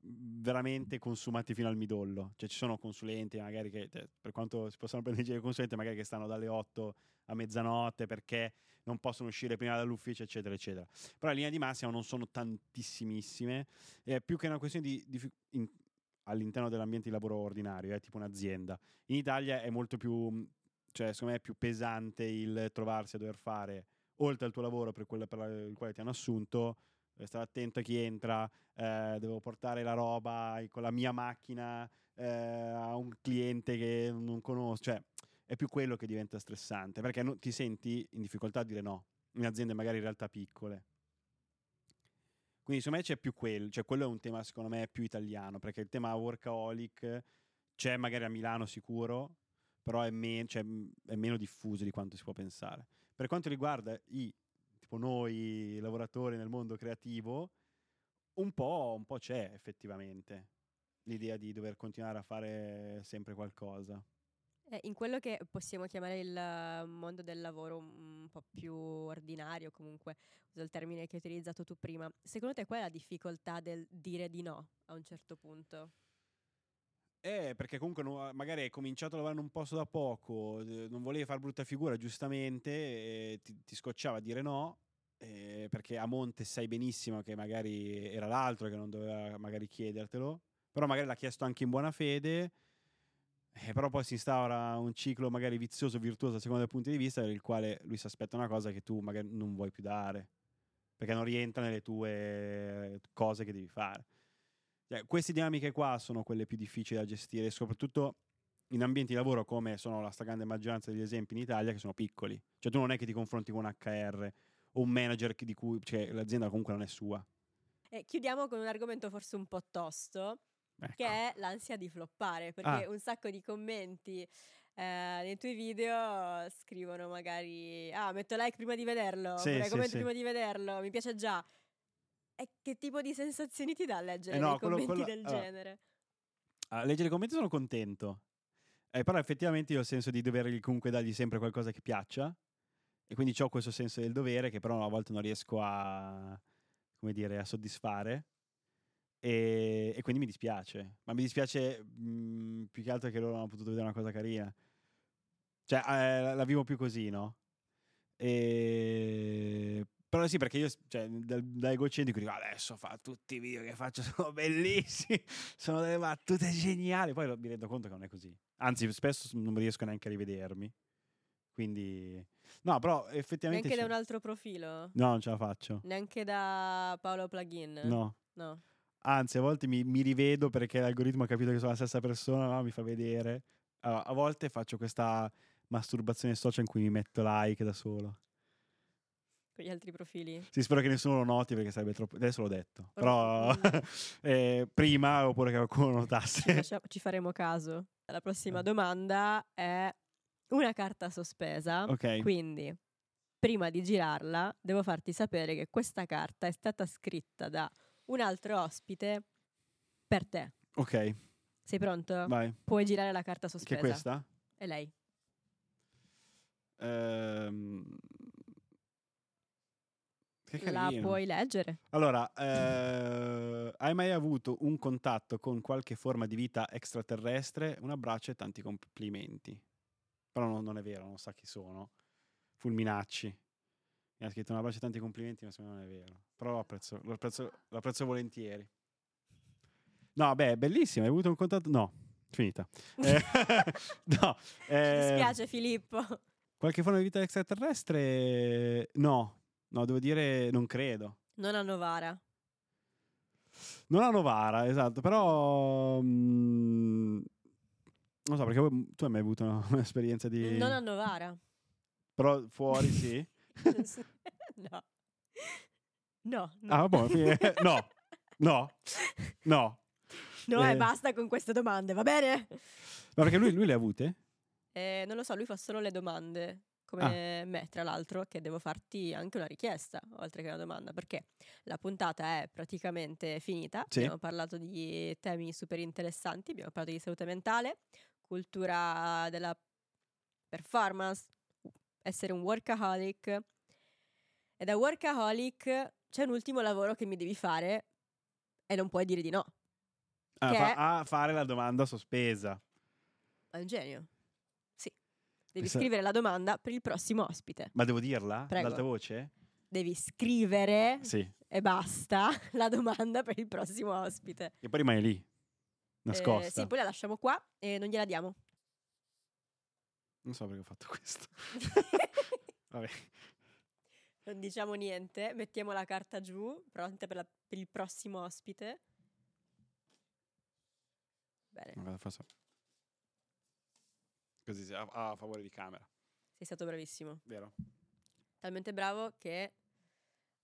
[0.08, 2.32] veramente consumati fino al midollo.
[2.36, 5.96] Cioè, ci sono consulenti, magari che, cioè, per quanto si possano prendere i consulenti, magari
[5.96, 6.94] che stanno dalle 8
[7.26, 8.52] a mezzanotte perché
[8.84, 10.86] non possono uscire prima dall'ufficio, eccetera, eccetera.
[11.18, 13.66] Però in linea di massima non sono tantissimissime.
[14.04, 15.68] È più che una questione di, di- in-
[16.24, 18.78] all'interno dell'ambiente di lavoro ordinario, è tipo un'azienda.
[19.06, 20.46] In Italia è molto più,
[20.92, 23.84] cioè secondo me è più pesante il trovarsi a dover fare,
[24.16, 26.76] oltre al tuo lavoro per quello per il quale ti hanno assunto,
[27.16, 31.88] eh, stare attento a chi entra, eh, devo portare la roba con la mia macchina
[32.14, 35.02] eh, a un cliente che non conosco, cioè
[35.44, 39.04] è più quello che diventa stressante, perché no- ti senti in difficoltà a dire no,
[39.32, 40.84] in aziende magari in realtà piccole.
[42.62, 45.60] Quindi secondo me c'è più quello, cioè quello è un tema secondo me più italiano,
[45.60, 47.22] perché il tema workaholic
[47.76, 49.36] c'è magari a Milano sicuro,
[49.82, 50.64] però è, men- cioè,
[51.06, 52.88] è meno diffuso di quanto si può pensare.
[53.14, 54.34] Per quanto riguarda i,
[54.86, 57.50] tipo noi lavoratori nel mondo creativo,
[58.34, 60.50] un po', un po' c'è effettivamente
[61.08, 64.00] l'idea di dover continuare a fare sempre qualcosa.
[64.68, 69.70] Eh, in quello che possiamo chiamare il eh, mondo del lavoro un po' più ordinario,
[69.72, 70.16] comunque
[70.52, 73.86] uso il termine che hai utilizzato tu prima, secondo te qual è la difficoltà del
[73.90, 75.90] dire di no a un certo punto?
[77.26, 80.86] Eh, perché comunque no- magari hai cominciato a lavorare in un posto da poco, eh,
[80.88, 84.78] non volevi fare brutta figura, giustamente, ti, ti scocciava a dire no,
[85.18, 90.40] eh, perché a monte sai benissimo che magari era l'altro che non doveva magari chiedertelo,
[90.70, 92.52] però magari l'ha chiesto anche in buona fede,
[93.52, 96.96] eh, però poi si instaura un ciclo magari vizioso, virtuoso a seconda del punto di
[96.96, 100.28] vista, il quale lui si aspetta una cosa che tu magari non vuoi più dare,
[100.96, 104.04] perché non rientra nelle tue cose che devi fare.
[104.90, 108.18] Cioè, queste dinamiche qua sono quelle più difficili da gestire, soprattutto
[108.68, 111.92] in ambienti di lavoro come sono la stragrande maggioranza degli esempi in Italia, che sono
[111.92, 112.40] piccoli.
[112.60, 114.32] Cioè, tu non è che ti confronti con un HR
[114.72, 117.26] o un manager di cui cioè, l'azienda comunque non è sua.
[117.92, 120.40] E chiudiamo con un argomento forse un po' tosto,
[120.82, 120.92] Ecco.
[120.94, 122.86] che è l'ansia di floppare, perché Ah.
[122.86, 124.22] un sacco di commenti
[124.74, 129.70] eh, nei tuoi video scrivono magari ah metto like prima di vederlo, Sì, oppure sì,
[129.70, 129.98] commento sì.
[129.98, 131.44] prima di vederlo, mi piace già.
[132.38, 135.24] E che tipo di sensazioni ti dà leggere Eh no, dei quello- commenti quello- del
[135.26, 135.78] allora, genere?
[136.68, 138.20] A leggere i commenti sono contento.
[138.90, 142.34] Eh, però effettivamente io ho il senso di dover comunque dargli sempre qualcosa che piaccia.
[143.08, 146.38] E quindi ho questo senso del dovere che però a volte non riesco a,
[146.98, 148.26] come dire, a soddisfare.
[149.18, 150.96] E, e quindi mi dispiace.
[151.04, 154.10] Ma mi dispiace mh, più che altro che loro non hanno potuto vedere una cosa
[154.10, 154.52] carina.
[155.64, 157.36] Cioè, eh, la vivo più così, no?
[158.16, 159.86] E...
[160.16, 163.74] Però sì, perché io, cioè, da, da egocentrico dico adesso fa tutti i video che
[163.74, 165.22] faccio sono bellissimi,
[165.56, 167.12] sono delle battute geniali.
[167.12, 168.34] Poi mi rendo conto che non è così.
[168.56, 170.72] Anzi, spesso non riesco neanche a rivedermi.
[171.52, 172.26] Quindi,
[172.62, 173.68] no, però effettivamente.
[173.68, 173.92] Neanche da sì.
[173.92, 174.90] un altro profilo?
[174.94, 175.80] No, non ce la faccio.
[175.84, 177.82] Neanche da Paolo Plugin?
[177.84, 178.14] No.
[178.34, 178.62] No.
[179.00, 182.46] Anzi, a volte mi, mi rivedo perché l'algoritmo ha capito che sono la stessa persona,
[182.46, 182.62] no?
[182.62, 183.42] mi fa vedere.
[183.80, 185.30] Allora, a volte faccio questa
[185.68, 188.18] masturbazione social in cui mi metto like da solo.
[189.56, 190.46] Con gli altri profili?
[190.50, 192.16] Sì, spero che nessuno lo noti perché sarebbe troppo.
[192.16, 192.90] Adesso l'ho detto.
[192.92, 193.80] Però- Però
[194.20, 196.54] eh, prima oppure che qualcuno lo Ci, notasse.
[196.54, 197.86] faccia- ci faremo caso.
[198.12, 198.62] La prossima Eh.
[198.62, 199.90] domanda è
[200.48, 201.84] una carta sospesa.
[201.84, 202.20] ok.
[202.20, 202.70] Quindi,
[203.38, 207.66] prima di girarla, devo farti sapere che questa carta è stata scritta da
[208.10, 209.22] un altro ospite
[210.06, 210.52] per te.
[210.74, 211.14] Ok,
[211.64, 212.26] Sei pronto?
[212.28, 212.54] vai.
[212.62, 213.74] Puoi girare la carta Che sospesa.
[213.76, 214.24] è questa?
[214.58, 214.92] È lei.
[216.78, 218.15] Ehm, Che
[220.70, 221.78] La puoi leggere.
[221.90, 227.76] Allora, eh, hai mai avuto un contatto con qualche forma di vita extraterrestre?
[227.80, 229.60] Un abbraccio e tanti complimenti.
[230.30, 231.90] Però non, non è vero, non sa chi sono.
[232.54, 233.36] Fulminacci.
[234.18, 236.16] Mi ha scritto un abbraccio e tanti complimenti, ma secondo me non è vero.
[236.36, 238.66] Però lo apprezzo, lo apprezzo, lo apprezzo volentieri.
[240.14, 241.04] No, beh, è bellissimo.
[241.04, 241.68] Hai avuto un contatto?
[241.68, 241.92] No,
[242.30, 242.66] finita.
[242.96, 243.20] Eh,
[244.20, 244.36] no.
[244.68, 246.04] Mi eh, dispiace Filippo.
[246.56, 248.90] Qualche forma di vita extraterrestre?
[248.94, 249.35] No.
[249.68, 251.16] No, devo dire, non credo.
[251.34, 252.18] Non a Novara.
[253.88, 256.00] Non a Novara, esatto, però...
[256.02, 257.22] mm,
[258.24, 258.60] non so, perché
[258.94, 260.56] tu hai mai avuto una- un'esperienza di...
[260.58, 261.36] Non a Novara.
[262.14, 263.26] Però fuori sì.
[264.54, 264.84] no.
[266.22, 266.50] No.
[266.60, 266.74] no.
[266.74, 267.86] Ah, fi- no,
[268.38, 268.70] no,
[269.42, 269.78] no.
[270.46, 270.70] No, Eh.
[270.72, 272.46] e basta con queste domande, va bene?
[273.16, 274.14] Ma perché lui, lui le ha avute?
[274.72, 276.60] Eh, non lo so, lui fa solo le domande,
[276.98, 277.16] Ah.
[277.16, 281.26] come me, tra l'altro, che devo farti anche una richiesta, oltre che una domanda, perché
[281.64, 283.98] la puntata è praticamente finita, Sì.
[284.00, 287.78] abbiamo parlato di temi super interessanti, abbiamo parlato di salute mentale,
[288.20, 289.56] cultura della
[290.48, 291.26] performance,
[292.02, 293.40] essere un workaholic,
[294.58, 297.86] e da workaholic c'è un ultimo lavoro che mi devi fare
[298.66, 299.44] e non puoi dire di no.
[300.38, 302.60] Ah, Che fa- è- ah, fare la domanda sospesa.
[303.50, 304.06] È un genio.
[305.56, 307.70] Devi Questa- scrivere la domanda per il prossimo ospite.
[307.72, 308.44] Ma devo dirla?
[308.46, 308.66] Prego.
[308.66, 309.30] Ad alta voce?
[309.66, 311.26] Devi scrivere Sì.
[311.48, 314.52] e basta la domanda per il prossimo ospite.
[314.60, 315.26] E poi rimane lì.
[316.02, 316.46] Nascosta.
[316.46, 318.34] Eh, sì, poi la lasciamo qua e non gliela diamo.
[320.26, 321.24] Non so perché ho fatto questo.
[322.68, 322.88] Vabbè.
[324.24, 328.80] non diciamo niente, mettiamo la carta giù, pronte per, la- per il prossimo ospite.
[331.48, 332.24] Bene, Guarda, forse-
[334.46, 335.84] Così a, a favore di camera,
[336.36, 337.18] sei stato bravissimo.
[337.24, 337.52] vero?
[338.38, 339.52] Talmente bravo che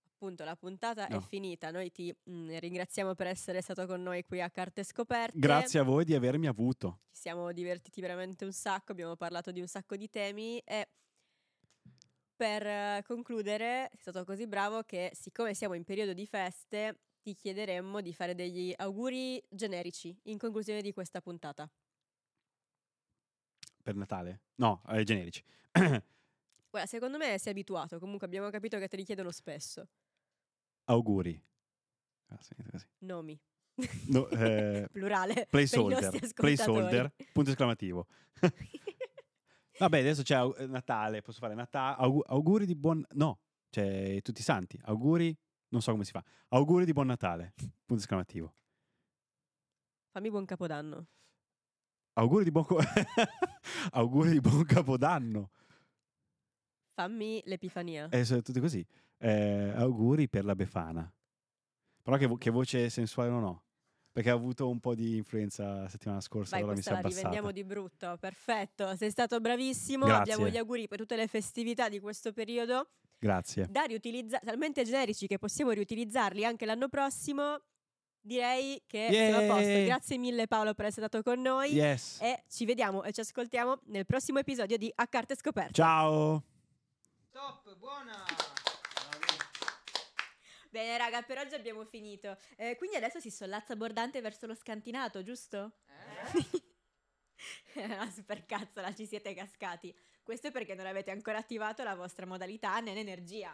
[0.03, 1.21] appunto la puntata è No.
[1.21, 1.71] finita.
[1.71, 5.39] Noi ti mm, ringraziamo per essere stato con noi qui a Carte Scoperte.
[5.39, 6.99] Grazie a voi di avermi avuto.
[7.11, 10.89] Ci siamo divertiti veramente un sacco, abbiamo parlato di un sacco di temi e
[12.35, 17.35] per eh, concludere sei stato così bravo che siccome siamo in periodo di feste ti
[17.35, 21.69] chiederemmo di fare degli auguri generici in conclusione di questa puntata.
[23.83, 24.41] Per Natale?
[24.55, 25.43] No, eh, generici.
[26.71, 29.87] Guarda, secondo me sei abituato, comunque abbiamo capito che te li chiedono spesso.
[30.85, 31.39] Auguri.
[32.27, 32.87] Ah, sì, così.
[32.99, 33.39] Nomi,
[34.07, 35.47] No, eh, plurale.
[35.49, 36.31] placeholder.
[36.33, 37.13] Placeholder.
[37.33, 38.07] Punto esclamativo.
[39.79, 41.95] Vabbè, adesso c'è au- eh, Natale, posso fare Natale.
[42.27, 43.05] auguri di buon...
[43.11, 44.79] No, c'è tutti i santi.
[44.83, 45.35] Auguri...
[45.73, 46.23] Non so come si fa.
[46.49, 47.53] Auguri di buon Natale.
[47.85, 48.55] Punto esclamativo.
[50.11, 51.07] Fammi buon capodanno.
[52.13, 52.65] Auguri di buon...
[52.65, 52.77] co-
[53.93, 55.49] auguri di buon capodanno.
[56.93, 58.07] Fammi l'epifania.
[58.09, 58.85] Eh, sono tutti così.
[59.17, 61.11] Eh, auguri per la Befana.
[62.03, 63.63] Però che, vo- che voce sensuale non ho.
[64.11, 66.91] Perché ha avuto un po' di influenza la settimana scorsa, Vai, allora mi si è
[66.91, 67.17] la abbassata.
[67.17, 68.15] rivendiamo di brutto.
[68.19, 70.05] Perfetto, sei stato bravissimo.
[70.05, 70.33] Grazie.
[70.33, 72.89] Abbiamo gli auguri per tutte le festività di questo periodo.
[73.17, 73.65] Grazie.
[73.71, 77.59] Da riutilizzare, talmente generici che possiamo riutilizzarli anche l'anno prossimo.
[78.25, 79.83] Direi che siamo a posto.
[79.83, 81.73] Grazie mille Paolo per essere stato con noi.
[81.73, 82.19] Yes.
[82.21, 85.73] E ci vediamo e ci ascoltiamo nel prossimo episodio di A Carte Scoperte.
[85.73, 86.41] Ciao.
[87.31, 88.23] Top, buona!
[90.69, 92.37] Bene, raga, per oggi abbiamo finito.
[92.55, 95.73] Eh, quindi adesso si sollazza abbordante verso lo scantinato, giusto?
[97.75, 99.93] La supercazzola, ci siete cascati.
[100.23, 103.53] Questo è perché non avete ancora attivato la vostra modalità Nen Energia.